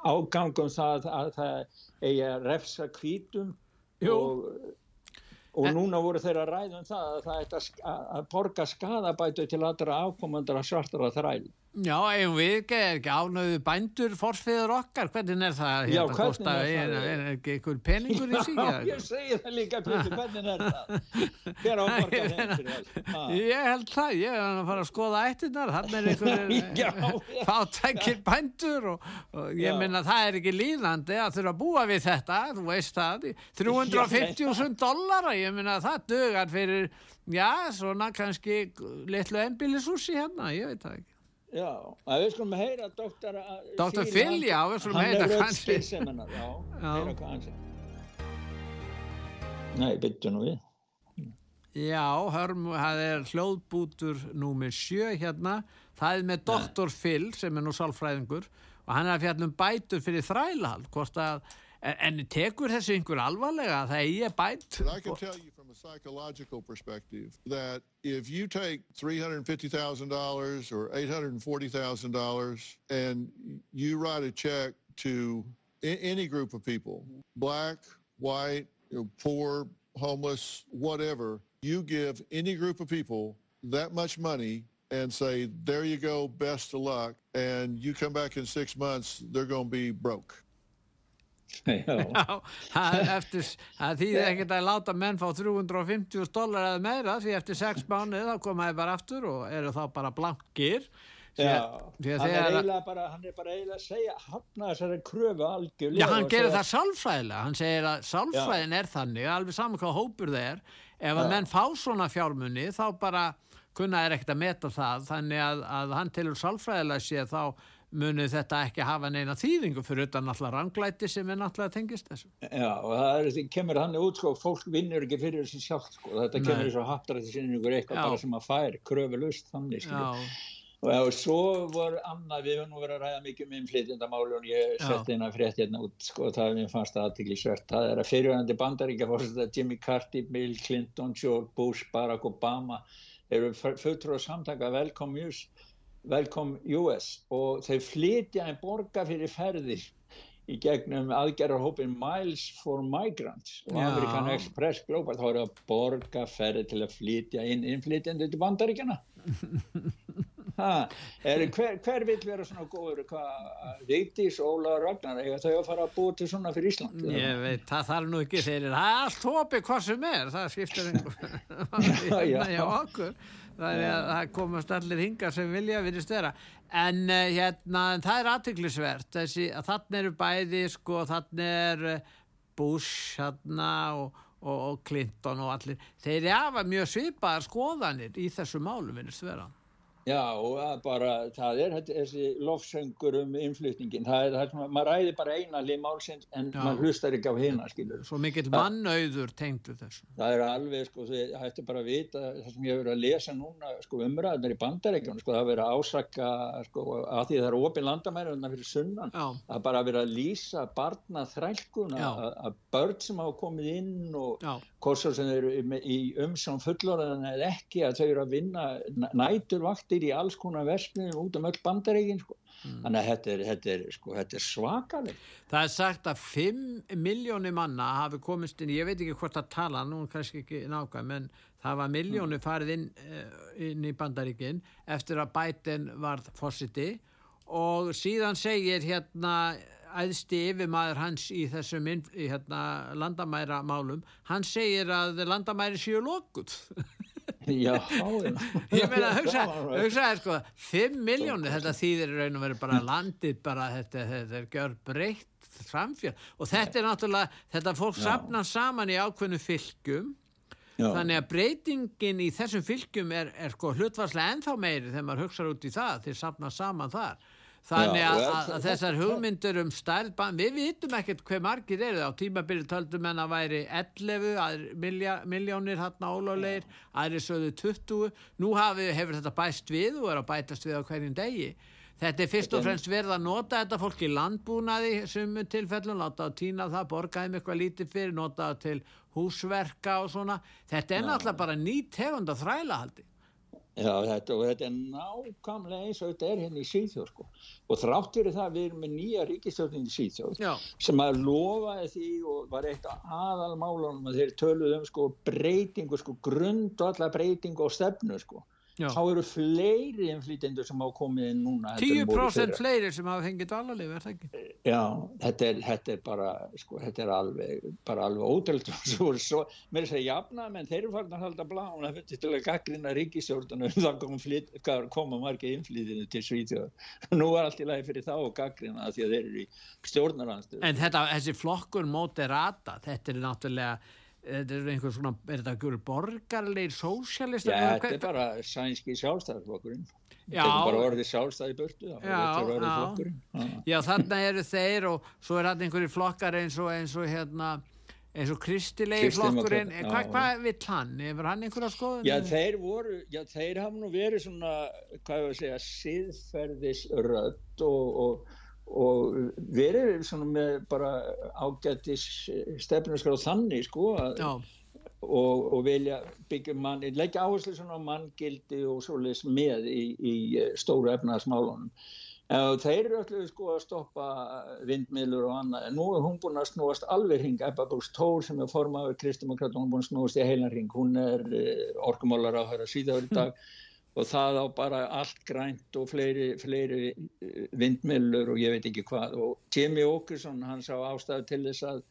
[0.04, 1.58] ágangum það að það
[2.02, 3.52] eigi að refsa kvítum
[4.02, 4.16] Jú.
[4.16, 4.46] og
[5.60, 10.64] og núna voru þeirra ræðum það að það ætti að borga skadabætu til allra ákomandara
[10.72, 11.42] svartara þræl
[11.72, 16.50] Já, eigum við ekki, er ánöðu bændur fórsfiður okkar, hvernig er það Já, hérna, hvernig
[16.52, 17.06] er það?
[17.08, 18.72] Er, er ekki einhver peningur í síðan?
[18.74, 20.90] Já, ég segi það líka, Pjóti, hvernig er það?
[21.62, 23.32] Hver á að borga þeim fyrir það?
[23.38, 28.90] Ég held það, ég er að fara að skoða ættunar, hann er einhver fátækir bændur
[28.92, 32.66] og, og ég minna það er ekki líðandi að þurfa að búa við þetta, þú
[32.68, 33.30] veist það,
[33.62, 36.92] 350.000 dollara, ég minna það dögar fyrir,
[37.32, 37.50] já,
[37.80, 38.60] svona kannski
[39.08, 41.11] litlu ennbílisúsi hérna, ég veit það ekki.
[41.52, 41.68] Já,
[42.08, 43.38] að við skulum heyra doktor
[43.76, 47.56] Doktor Phil, já, við skulum heyra hann er röðspilseminar, já, já, heyra hvað hann sé
[49.82, 50.58] Nei, byttu nú við.
[51.80, 52.04] Já,
[52.36, 55.62] hörm, það er hljóðbútur númið sjö hérna.
[55.96, 58.50] Það er með doktor Phil sem er nú sálfræðingur
[58.82, 61.46] og hann er að fjalla um bætur fyrir þrælahald hvort að,
[61.94, 66.62] en tekur þessu einhver alvarlega það er ég bæt I can tell you a psychological
[66.62, 73.32] perspective that if you take $350,000 or $840,000 and
[73.72, 75.46] you write a check to
[75.84, 77.06] any group of people,
[77.38, 77.78] black,
[78.20, 79.68] white, you know, poor,
[79.98, 85.96] homeless, whatever, you give any group of people that much money and say, there you
[85.96, 89.92] go, best of luck, and you come back in six months, they're going to be
[89.92, 90.41] broke.
[91.62, 92.42] Já,
[92.74, 98.30] það þýðir ekkert að láta menn fá 350 dólar eða meira því eftir 6 mánuð
[98.32, 100.88] þá komaði bara aftur og eru þá bara blankir.
[101.40, 101.80] Já,
[102.20, 106.28] hann er bara hann er bara eiginlega að segja hafna þessari kröfu algjörlega Já, hann
[106.34, 107.44] gerir það sálfræðilega.
[107.46, 108.80] Hann segir að sálfræðin Já.
[108.82, 110.60] er þannig alveg saman hvað hópur það er.
[111.00, 113.24] Ef að menn fá svona fjármunni þá bara
[113.78, 115.08] kunna er ekkert að meta það.
[115.08, 117.42] Þannig að, að hann tilur sálfræðilega sé þá
[117.92, 122.32] munu þetta ekki hafa neina þýðingu fyrir utan náttúrulega ranglæti sem er náttúrulega tengist þessu.
[122.48, 126.14] Já og það er, kemur hann út sko, fólk vinnur ekki fyrir þessi sjálf sko,
[126.16, 126.48] þetta Nei.
[126.48, 130.02] kemur eins og haptrætti sinni ykkur eitthvað bara sem að fær, kröfulust þannig sko.
[130.82, 131.38] Og, og svo
[131.70, 135.30] voru annað, við höfum nú verið að ræða mikið um innflytjendamáli og ég sett eina
[135.36, 139.38] frétt hérna út sko, það er mér fannst aðtiklisvert, það er að fyrirvægandi bandaríkja fórst
[139.38, 142.82] að Jimmy Carter, Bill Clinton, George Bush, Barack Obama
[143.32, 145.46] eru fulltrú að samtaka Welcome US
[146.10, 149.84] Welcome US og þau flytja en borga fyrir ferðir
[150.50, 153.86] í gegnum aðgerðarhópin Miles for Migrants og Já.
[153.92, 155.16] American Express Global.
[155.20, 158.98] Þá eru að borga ferði til að flytja inn innflytjandi til bandaríkjana
[160.62, 163.04] er, hver, hver vil vera svona góður?
[163.88, 167.06] Vigdís, Óla Ragnar eða þau að fara að búa til svona fyrir Ísland?
[167.14, 170.50] Ég veit, það þarf nú ekki þeir það er allt hópi hvað sem er það
[170.56, 171.16] skiptir einhver
[172.56, 173.14] já, okkur
[173.62, 176.34] það, það komast allir hingar sem vilja virðist vera.
[176.82, 182.20] En uh, hérna, það er aðtöklusvert þannig eru bæði sko, þannig er uh,
[182.58, 188.94] Bush hérna og, og, Clinton og allir, þeir hafa mjög svipaðar skoðanir í þessu málu
[188.96, 189.48] virðist vera
[190.10, 190.22] Já,
[190.82, 195.36] bara, það er þessi lofsöngur um innflutningin, það er, það er svona, maður ræði bara
[195.38, 196.58] eina limálsins en Já.
[196.64, 198.02] maður hlustar ekki á hina, skilur.
[198.08, 200.08] Svo mikill mannauður tengdu þessu.
[200.18, 203.06] Það er alveg, sko, það hætti bara að vita, það sem ég hefur verið að
[203.06, 206.34] lesa núna, sko, umræðunar í bandarækjum, sko, það verið að ásaka,
[206.72, 209.26] sko, að því það eru ofin landamæriðuna fyrir sunnan, Já.
[209.54, 212.12] að bara verið að lýsa barna þrælkuna,
[212.50, 214.42] að börn sem hafa komið inn og
[214.82, 218.66] korsar sem eru í umsjón fullorðan eða ekki, að þau eru að vinna
[219.14, 222.36] næturvakt fluttir í alls konar versmiðum út um öll bandareikin sko.
[222.64, 222.82] mm.
[222.84, 225.16] þannig að þetta er, þetta er, sko, þetta er svakaleg
[225.52, 229.50] Það er sagt að 5 miljónir manna hafi komist inn, ég veit ekki hvort að
[229.50, 231.30] tala nú kannski ekki nákvæm en
[231.62, 232.46] það var miljónir mm.
[232.46, 237.00] farið inn, eh, inn í bandaríkin eftir að bætin var fósiti
[237.48, 239.56] og síðan segir hérna
[240.02, 242.00] æðsti yfirmaður hans í þessum í,
[242.32, 242.62] hérna,
[242.98, 246.56] landamæra málum hann segir að landamæri séu lókuð
[247.48, 247.74] Já,
[248.78, 250.38] ég meina hugsa, hugsa sko,
[250.70, 255.28] 5 miljónir, þetta þýðir raun og verið bara landið, bara þetta, þetta er gjör breytt
[255.68, 260.12] framfél og þetta er náttúrulega, þetta fólk sapna saman í ákveðnu fylgjum
[260.78, 260.88] Já.
[260.96, 265.56] þannig að breytingin í þessum fylgjum er, er sko hlutvarslega ennþá meiri þegar maður hugsaður
[265.56, 267.30] út í það, þeir sapna saman þar
[267.70, 272.66] Þannig að, að, þessar hugmyndur um stærð, við vitum ekkert hver margir eru á tímabili
[272.68, 276.66] töldum en að væri 11 miljónir hérna óláleir,
[276.98, 280.88] aðri sögðu 20, nú hafi, hefur þetta bæst við og er að bætast við á
[280.90, 281.52] hverjum degi.
[282.02, 286.26] Þetta er fyrst og fremst verið að nota þetta fólk í landbúnaði sem tilfellum, láta
[286.26, 288.80] á tína það, borgaðum eitthvað lítið fyrir, nota til
[289.14, 290.40] húsverka og svona.
[290.72, 293.06] Þetta er náttúrulega bara nýtt tegund að þrælahaldi.
[293.80, 297.26] Já, þetta, og þetta er nákvæmlega eins og þetta er hérna í Sýþjóð sko.
[297.72, 300.52] og þrátt fyrir það við erum með nýja ríkistjórnin í Sýþjóð Já.
[300.88, 306.02] sem að lofaði því og var eitt aðal málunum að þeir töluðu um sko, breytingu,
[306.02, 308.44] sko, grund og alla breytingu og stefnu sko
[308.82, 308.90] Já.
[308.96, 313.94] þá eru fleiri innflýtendur sem hafa komið inn núna 10% fleiri sem hafa fengið dvalarlið,
[313.96, 314.44] er það ekki?
[314.68, 314.82] Já,
[315.26, 316.30] þetta er, þetta er bara
[316.62, 320.94] sko, þetta er alveg, bara alveg ótrúld mér er að segja jafna menn þeir eru
[320.96, 323.92] farin að halda blána til að gaggrina ríkisjórnum þá
[324.92, 326.70] kom koma margir innflýtinu til Svíþjóð
[327.20, 329.48] nú er allt í lagi fyrir þá og gaggrina því að þeir eru í
[329.92, 335.56] stjórnaranstöðu En þetta, þessi flokkur moderata, þetta er náttúrulega þetta er einhvern svona, er þetta
[335.64, 337.56] gera borgarleir sósjalista?
[337.56, 339.90] Já, þetta er bara sænski sjálfstæðarflokkurinn
[340.32, 343.46] þetta er bara orðið sjálfstæði börtu já, já.
[343.68, 347.50] já, þannig eru þeir og svo er hann einhverju flokkar eins og eins og hérna
[348.12, 349.72] eins og kristilegi flokkurinn.
[349.88, 352.08] hvað hva vill hann, hefur hann einhverja skoðun?
[352.08, 354.52] Já, þeir voru, já, þeir hafa nú verið svona,
[355.08, 358.38] hvað ég var að segja síðferðisrödd og, og
[358.68, 359.18] og
[359.52, 360.92] verið svona með bara
[361.36, 362.06] ágættis
[362.64, 364.22] stefnarskar og þannig sko að,
[365.02, 366.00] og, og vilja
[366.32, 370.16] byggja mann, leggja áherslu svona á manngildi og svoleiðis með í, í
[370.60, 371.68] stóru efnaðasmálunum
[372.32, 374.06] þeir eru allir sko að stoppa
[374.68, 375.66] vindmilur og annað.
[375.68, 377.42] En nú er hún búin að snúast alveg hring.
[377.44, 380.70] Ebba Brúks Tór sem er formaður Kristdemokrat hún er búin að snúast í heilan hring.
[380.72, 383.36] Hún er eh, orkumálar á hæra síðan í dag
[383.96, 388.86] og það á bara allt grænt og fleiri, fleiri eh, vindmillur og ég veit ekki
[388.88, 391.84] hvað og Jimmy Åkesson hann sá ástæðu til þess að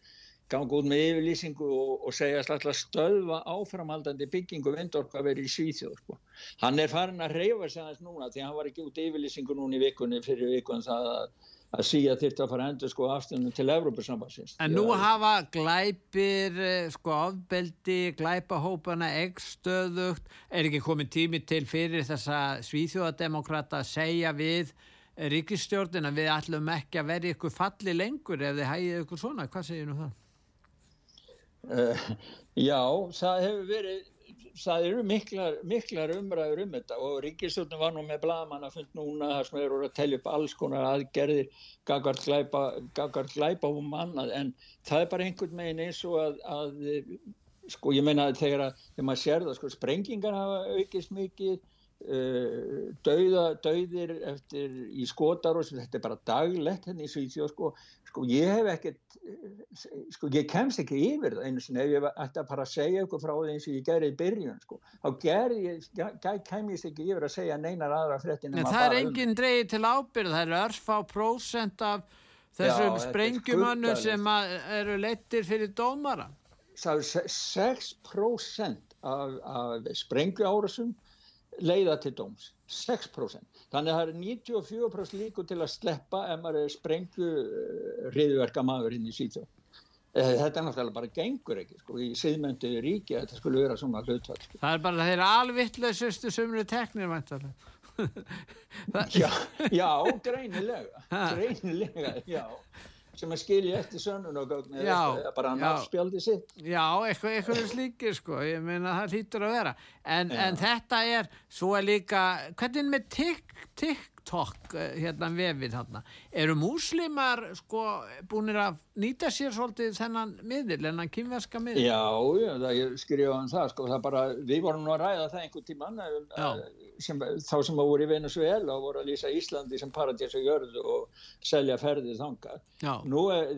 [0.51, 6.01] ganga út með yfirlýsingu og, og segja alltaf stöðva áframhaldandi byggingu vindorka verið í Svíþjóð
[6.01, 6.19] sko.
[6.65, 9.79] hann er farin að reyfa sig aðeins núna því hann var ekki út yfirlýsingu núna
[9.79, 11.27] í vikunni fyrir vikun það að
[11.71, 14.57] að síja þurfti að fara endur sko aftunum til Evrópusambansins.
[14.63, 22.03] En nú hafa glæpir, eh, sko ofbeldi, glæpahópana, eggstöðugt, er ekki komið tími til fyrir
[22.09, 24.75] þessa svíþjóðademokrata að segja við
[25.31, 29.47] ríkistjórnin að við ætlum ekki að verja ykkur falli lengur ef þið hægið ykkur svona,
[29.47, 30.17] hvað segir nú það?
[31.71, 32.05] Uh,
[32.57, 32.83] já,
[33.21, 34.07] það hefur verið
[34.65, 38.99] það eru miklar, miklar umræður um þetta og Ríkistöldun var nú með blagamann að fund
[38.99, 42.63] núna þar sem eru að tellja upp alls konar aðgerðir gagart glæpa,
[43.35, 44.33] glæpa um annað.
[44.37, 44.55] En
[44.89, 46.81] það er bara einhvern megin eins og að, að
[47.71, 51.59] sko ég meina þegar, að, þegar maður sér það sko sprengingar hafa aukist mikið
[52.01, 57.73] dauða, dauðir eftir í skotar og þetta er bara daglegt henni hérna í Svíðsjó sko.
[58.09, 59.19] Sko ég hef ekkert
[60.17, 61.83] sko ég kemst ekki yfir það einu sinni.
[61.85, 64.17] Ef ég ætti að fara að segja eitthvað frá því eins og ég gerði í
[64.23, 65.85] byrjun sko þá gerði ég,
[66.49, 69.71] kem ég ekki yfir að segja neinar aðra frettin en það er um enginn dreyið
[69.75, 72.19] til ábyrð það er örfá prósent af
[72.59, 74.31] þessum sprengjumönnum sem
[74.81, 76.29] eru lettir fyrir dómara.
[76.81, 80.95] Það er 6% af, af sprengjuárasum
[81.59, 86.67] leiða til dóms 6% þannig að það er 94% líku til að sleppa ef maður
[86.67, 87.31] er sprengju
[88.15, 89.49] hriðverka maður inn í síðan
[90.15, 93.81] eh, þetta er náttúrulega bara gengur ekki sko, í siðmöndu ríki að þetta skulle vera
[93.81, 94.63] svona hlutfall sko.
[94.63, 97.11] það er bara þeirra alvittlesustu sumru teknir
[99.21, 99.29] já,
[99.69, 99.91] já,
[100.25, 102.47] greinilega greinilega, já
[103.21, 106.55] sem að skilja eftir sönnun og gögn eða bara náttspjaldi sitt.
[106.57, 109.75] Já, eitthvað, eitthvað slíkir sko ég meina það hlýtur að vera.
[110.05, 112.25] En, en þetta er, svo er líka
[112.57, 114.09] hvernig með TikTok
[114.75, 116.03] eh, hérna vefið þarna.
[116.43, 117.85] Eru múslimar sko
[118.31, 121.87] búinir að nýta sér svolítið þennan miðil, þennan kynverska miðil?
[121.87, 122.05] Já,
[122.43, 124.23] já, það skrifa um það sko, það bara,
[124.53, 126.65] við vorum nú að ræða það einhvern tíman um,
[127.01, 130.47] sem, þá sem að voru í Venezuela og voru að lýsa Íslandi sem paradís og
[130.47, 132.61] jörðu og selja ferðið þangar
[133.09, 133.55] nú er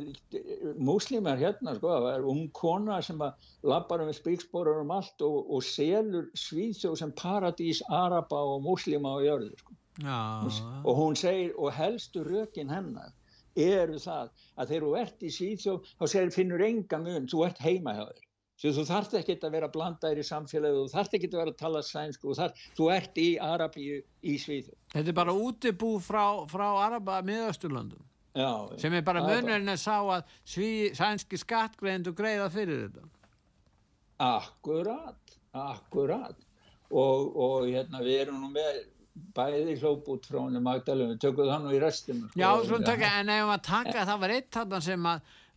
[0.79, 5.39] múslimar hérna sko, það er ung kona sem að lappar um spíksporur um allt og,
[5.57, 9.79] og selur Svíðsjó sem paradís Araba og múslima og jörðu sko.
[10.01, 13.13] Og hún segir og helstu rökin hennar
[13.57, 17.59] eru það að þegar þú ert í Svíðsjóð þá segir, finnur enga mun, þú ert
[17.61, 18.29] heima hjá þér.
[18.63, 21.83] Þú þarf ekki að vera blandaðir í samfélagi þú þarf ekki að vera að tala
[21.83, 26.67] sænsku þú, þarf, þú ert í Arabíu í Svíðsjóð Þetta er bara útibú frá, frá
[26.87, 28.09] Araba miðausturlandum
[28.81, 33.03] sem er bara munurinn að sá að sví, sænski skattgreðindu greiða fyrir þetta.
[34.25, 35.23] Akkurat
[35.53, 36.37] akkurat.
[36.93, 38.83] Og, og hérna við erum nú með
[39.37, 42.41] bæði hljóp út frá henni Magdalena, við tökum það nú í restinu sko.
[42.41, 45.11] Já, taka, en ef maður taka það var eitt þarna sem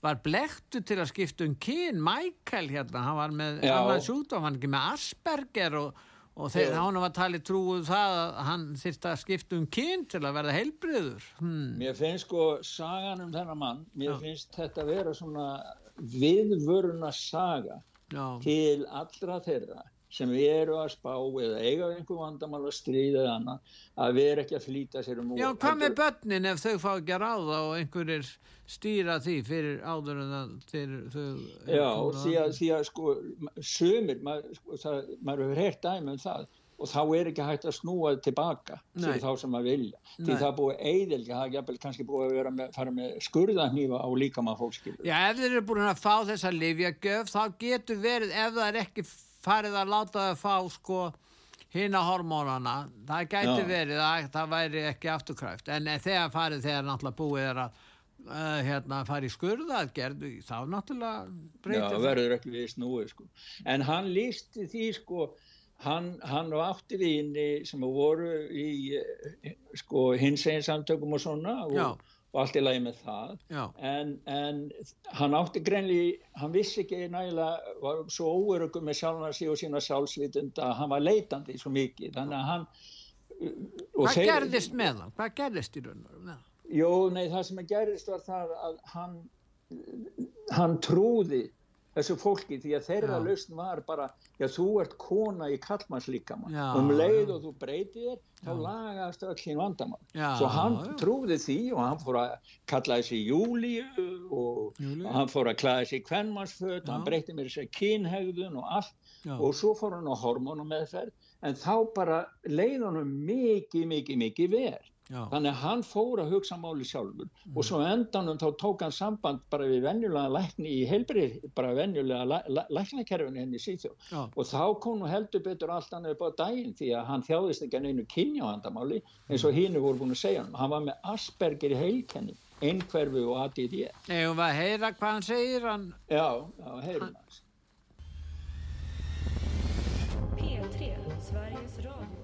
[0.05, 4.57] var blektu til að skipta um kyn Michael hérna, hann var með annan sjúkdóm, hann
[4.57, 6.03] var ekki með Asperger og,
[6.35, 10.21] og þegar hann var talið trúið það að hann þurfti að skipta um kyn til
[10.21, 11.73] að verða heilbriður hmm.
[11.79, 14.21] Mér finnst sko sagan um þennan mann mér Já.
[14.27, 15.49] finnst þetta að vera svona
[15.95, 17.79] viðvöruna saga
[18.11, 18.25] Já.
[18.43, 19.85] til allra þeirra
[20.15, 24.57] sem eru að spá eða eiga einhver vandamál að stríða eða annað að vera ekki
[24.59, 27.73] að flýta sér um Já, hvað með börnin ef þau fá ekki að ráða og
[27.79, 28.29] einhverjir
[28.65, 31.25] stýra því fyrir áður en það þeir, þau
[31.69, 31.89] Já,
[32.23, 33.15] því að, því að sko
[33.61, 37.67] sömur, maður, sko, það, maður hefur heyrt dæmi um það og þá er ekki hægt
[37.69, 39.05] að snúa tilbaka Nei.
[39.05, 40.25] til þá sem maður vilja Nei.
[40.25, 44.09] því það búið eiðilga, það er kannski búið að vera með, fara með skurðahnýfa á
[44.23, 48.57] líkamann fólkskilur Já, ef þeir eru búin að fá þessa livjagöf þá getur verið, ef
[48.57, 49.05] það er ekki
[49.45, 50.99] farið að láta það fá sko
[51.75, 52.75] hinn að hormónana,
[53.07, 53.67] það gæti Já.
[53.69, 57.81] verið að það væri ekki afturkræft en þegar farið þegar náttúrulega búið er að
[58.29, 61.25] uh, hérna farið skurðaðgerð þá náttúrulega
[61.65, 62.05] breytir það.
[62.07, 63.27] Verður ekki við snúið sko.
[63.73, 65.27] En hann lísti því sko
[65.83, 71.57] hann, hann og átti vini sem voru í eh, sko hins einn samtökum og svona
[71.67, 72.05] og
[72.35, 73.29] og allt í lagi með það
[73.89, 74.57] en, en
[75.15, 79.81] hann átti greinlega, hann vissi ekki nægilega, var svo óörugum með sjálfna sig og sína
[79.83, 82.67] sjálfsvitund að hann var leitandi svo mikið þannig að hann
[83.35, 85.15] Hvað þeir, gerðist með hann?
[85.15, 86.43] Hvað gerðist í raun og raun?
[86.71, 89.17] Jó, nei, það sem gerðist var það að hann
[90.55, 91.41] hann trúði
[91.95, 94.07] þessu fólki því að þeirra lausn var bara
[94.39, 99.37] já þú ert kona í kallmannslíkamann um leið og þú breytið þér þá lagast öll
[99.41, 100.95] hinn vandamann já, svo hann já.
[101.01, 102.33] trúði því og hann fór að
[102.71, 103.85] kalla þessi Júliu
[104.29, 108.93] og, og hann fór að klæða þessi kvennmannsföt hann breytið með þessi kynhegðun og allt.
[109.25, 109.33] Já.
[109.41, 114.51] og svo fór hann á hormónum meðferð en þá bara leið hann mikið mikið mikið
[114.53, 115.19] verð Já.
[115.29, 117.51] þannig að hann fór að hugsa máli sjálfur mm.
[117.53, 122.25] og svo endanum þá tók hann samband bara við venjulega lækni í heilbrið, bara venjulega
[122.25, 126.29] læ, læ, læknakerfinu henni síðjóð og þá kom nú heldur betur allt hann upp á
[126.41, 128.99] daginn því að hann þjáðist ekki einu kynjáhandamáli
[129.29, 129.59] eins og mm.
[129.59, 133.79] hínu voru búin að segja hann, hann var með Asperger í heilkenni, einhverfu og ADD
[134.09, 135.89] Eða var að heyra hvað hann segir hann...
[136.09, 137.41] Já, já, heyrum hans
[140.35, 142.14] P3, Sveriges Radio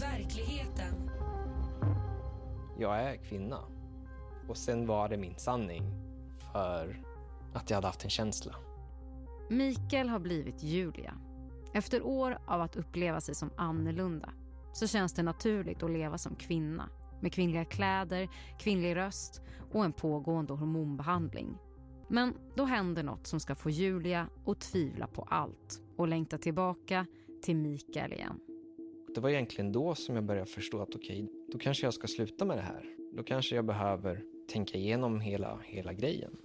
[0.00, 1.10] Verkligheten
[2.78, 3.58] jag är kvinna.
[4.48, 5.82] Och sen var det min sanning
[6.52, 7.02] för
[7.54, 8.54] att jag hade haft en känsla.
[9.50, 11.14] Mikael har blivit Julia.
[11.72, 14.32] Efter år av att uppleva sig som annorlunda
[14.72, 16.88] så känns det naturligt att leva som kvinna
[17.20, 18.28] med kvinnliga kläder,
[18.58, 19.42] kvinnlig röst
[19.72, 21.58] och en pågående hormonbehandling.
[22.08, 27.06] Men då händer något som ska få Julia att tvivla på allt och längta tillbaka
[27.42, 28.40] till Mikael igen.
[29.16, 32.06] Det var egentligen då som jag började förstå att okej, okay, då kanske jag ska
[32.06, 32.84] sluta med det här.
[33.12, 36.36] Då kanske jag behöver tänka igenom hela, hela grejen.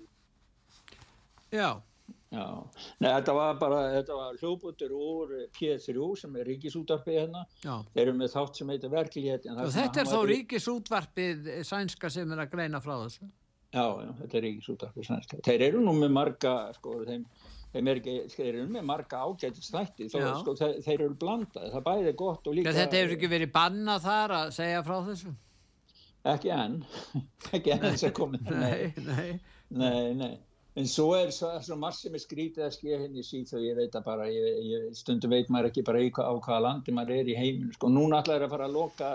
[1.50, 1.84] Ja.
[2.30, 7.44] Já, Nei, þetta var bara, þetta var hljóputur úr P3 sem er ríkisútvarpið hérna.
[7.64, 7.74] Já.
[7.92, 9.60] Þeir eru með þátt sem heitir verkligheten.
[9.60, 13.28] Og þetta er þá ríkisútvarpið sænska sem er að greina frá þessu?
[13.76, 15.42] Já, já, þetta er ríkisútvarpið sænska.
[15.50, 17.28] Þeir eru nú með marga, sko, þeim,
[17.72, 22.58] þeir eru með marga ágætistætti, þó, sko, þeir, þeir eru blandaði, það bæði gott og
[22.58, 22.76] líka...
[22.76, 25.34] Þetta hefur ekki verið bannað þar að segja frá þessu?
[26.32, 26.80] Ekki enn,
[27.56, 28.54] ekki enn sem komið.
[28.66, 29.28] nei, nei.
[29.72, 30.34] Nei, nei.
[30.80, 33.76] En svo er svo, svo margt sem er skrítið að skilja henni síð og ég
[33.76, 37.32] veit að bara, ég, ég, stundum veit maður ekki bara á hvaða landi maður er
[37.32, 37.74] í heiminu.
[37.76, 39.10] Sko núna ætlaður að fara að loka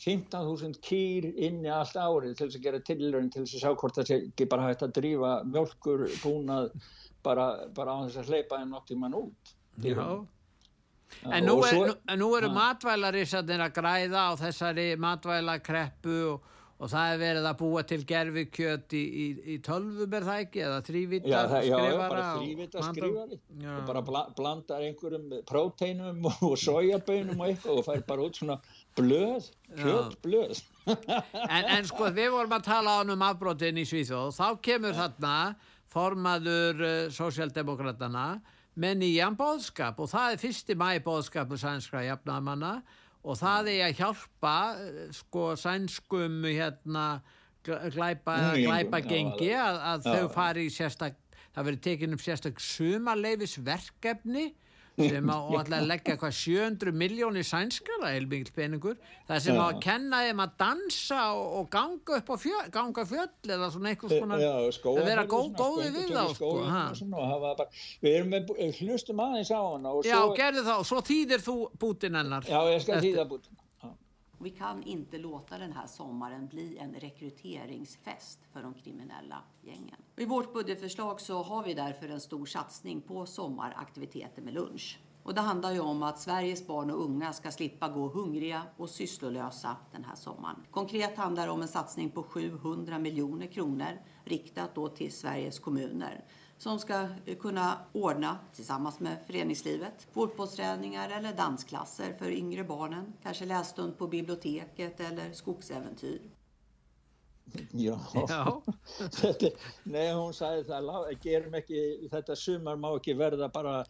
[0.00, 3.98] 15.000 kýr inni allt árið til þess að gera tilurinn til þess að sjá hvort
[3.98, 6.70] það sé ekki bara hægt að drífa mjölkur búnað
[7.26, 9.56] bara, bara á þess að hleypa henn oft í mann út.
[9.84, 10.06] Já.
[11.26, 16.48] En nú, er, svo, nú, nú eru matvælarísarnir að græða á þessari matvælakreppu og
[16.80, 20.62] og það er verið að búa til gerfikjöt í, í, í tölvum er það ekki
[20.64, 23.40] eða þrývita skrifara já, já, bara þrývita skrifari
[23.74, 28.56] og bara bla, blandar einhverjum próteinum og sojabönum og eitthvað og fær bara út svona
[29.00, 30.62] blöð kjötblöð.
[30.90, 34.32] En, en sko við vorum að tala á um afbrotin í Svíþjóð.
[34.34, 35.34] Þá kemur þarna
[35.92, 38.24] formaður uh, sósjaldemokratana
[38.80, 42.80] með nýjan bóðskap og það er fyrsti mæ bóðskapu sænskra jafnamanna
[43.20, 47.20] og það er að hjálpa eh, sko sænskum hérna
[47.66, 51.18] glæpa, glæpa gengi að, að þau fari í sérstak
[51.50, 54.46] það verið tekinn upp sérstak sumarleifisverkefni
[54.98, 58.98] sem á að leggja hvað 700 miljónir sænskala heilmingil peningur.
[59.28, 63.06] Það sem á að kenna þeim að dansa og, og ganga upp á fjöll, ganga
[63.12, 66.52] fjöll eða svona eitthvað svona að vera góð, góði við þá sko,
[67.46, 67.68] bara,
[68.02, 72.20] við erum með hlustum aðeins á hana já, svo, gerðu þá, svo þýðir þú bútin
[72.20, 72.48] hennar.
[72.48, 73.59] Já, ég skal þýða bútin
[74.42, 79.96] Vi kan inte låta den här sommaren bli en rekryteringsfest för de kriminella gängen.
[80.16, 84.98] I vårt budgetförslag så har vi därför en stor satsning på sommaraktiviteter med lunch.
[85.22, 88.90] Och det handlar ju om att Sveriges barn och unga ska slippa gå hungriga och
[88.90, 90.66] sysslolösa den här sommaren.
[90.70, 96.24] Konkret handlar det om en satsning på 700 miljoner kronor riktat då till Sveriges kommuner
[96.60, 103.12] som ska eh, kunna ordna tillsammans med föreningslivet fotbollsträningar eller dansklasser för yngre barnen.
[103.22, 106.20] Kanske lässtund på biblioteket eller skogsäventyr.
[107.74, 107.96] Já,
[108.28, 108.42] Já.
[109.94, 110.90] Nei, hún sagði það,
[111.24, 111.82] gerum ekki,
[112.12, 113.80] þetta sumar má ekki verða bara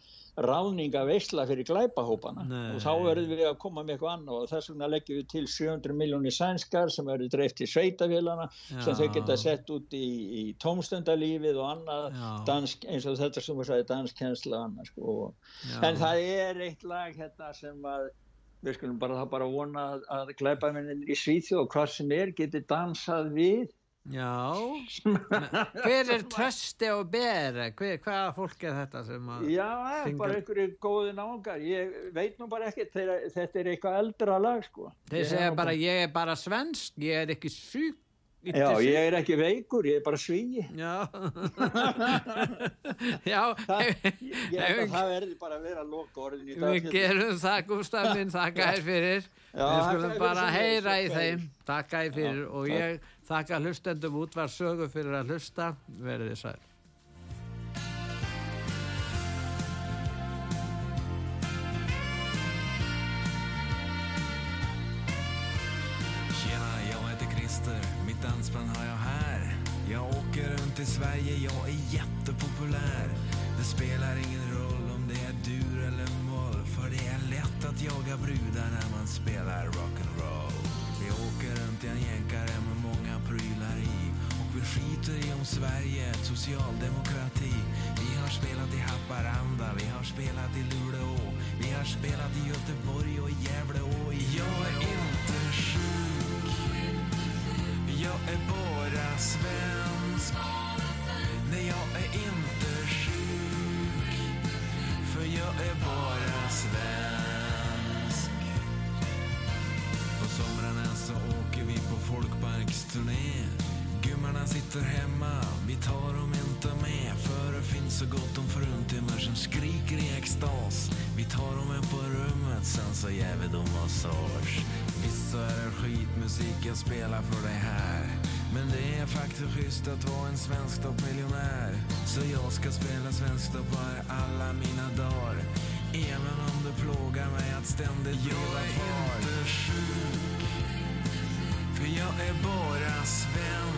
[0.41, 2.75] ráninga veysla fyrir glæpahópana Nei.
[2.75, 5.45] og þá verðum við að koma með eitthvað annað og þess vegna leggjum við til
[5.55, 10.07] 700 miljónir sænskar sem verður dreift í sveitavélana sem þau geta sett út í,
[10.41, 12.09] í tómstundalífið og annað
[12.49, 15.19] dansk, eins og þetta sem við sagðum danskkensla annað sko.
[15.83, 18.11] en það er eitt lag hérna sem að
[18.65, 22.65] við skulum bara, bara vona að, að glæpamennin í Svíþjóð og hvað sem er getur
[22.71, 23.69] dansað við.
[24.11, 24.49] Já,
[25.85, 27.67] hver er trösti og bera?
[27.77, 32.41] Hvaða fólk er þetta sem að Já, það er bara einhverju góði náðungar ég veit
[32.41, 34.89] nú bara ekki þetta er eitthvað eldra lag sko.
[35.13, 38.01] Þeir segja bara, bara ég er bara svensk ég er ekki syk
[38.41, 40.62] Já, ég er ekki veikur, ég er bara svíi.
[40.72, 41.05] Já.
[43.32, 43.91] Já það,
[44.24, 47.59] Ég held að það verður bara að vera loka orðin í dag Við gerum það,
[47.68, 49.28] Gustaf minn, þakka þér fyrir.
[49.51, 51.45] Já, Við skulum bara heyra í þeim.
[51.68, 55.70] Þakka þér fyrir og ég Þakka hlustendum útvar sögu fyrir að hlusta.
[56.03, 56.57] Verðið sæl.
[71.93, 73.09] Jättepopulär.
[73.59, 76.61] Det spelar ingen roll om det är dur eller moll.
[76.74, 80.61] För det är lätt att jaga brudar när man spelar rock'n'roll.
[81.01, 84.01] Vi åker runt i en jänkare med många prylar i.
[84.41, 87.55] Och vi skiter i om Sverige är socialdemokrati.
[88.01, 91.16] Vi har spelat i Haparanda, vi har spelat i Luleå.
[91.62, 96.51] Vi har spelat i Göteborg och i Gävle och jag är inte sjuk.
[98.05, 99.99] Jag är bara svensk.
[101.51, 104.14] Nej, jag är inte sjuk.
[105.12, 108.30] För jag är bara svensk.
[110.20, 113.46] På somrarna så åker vi på folkparksturné
[114.03, 119.18] Gummorna sitter hemma, vi tar dem inte med för det finns så gott om fruntimmer
[119.18, 120.90] som skriker i extas.
[121.16, 124.64] Vi tar dem med på rummet, sen så ger vi dem massage.
[125.03, 128.20] Visst så är det skitmusik jag spelar för dig här.
[128.55, 131.74] Men det är faktiskt schysst att vara en svensk toppmiljonär.
[132.07, 133.76] Så jag ska spela svensk topp
[134.09, 135.36] alla mina dagar.
[135.94, 138.86] Även om det plågar mig att ständigt bliva far.
[138.88, 140.42] Jag är inte sjuk.
[141.74, 143.70] För jag är bara svensk.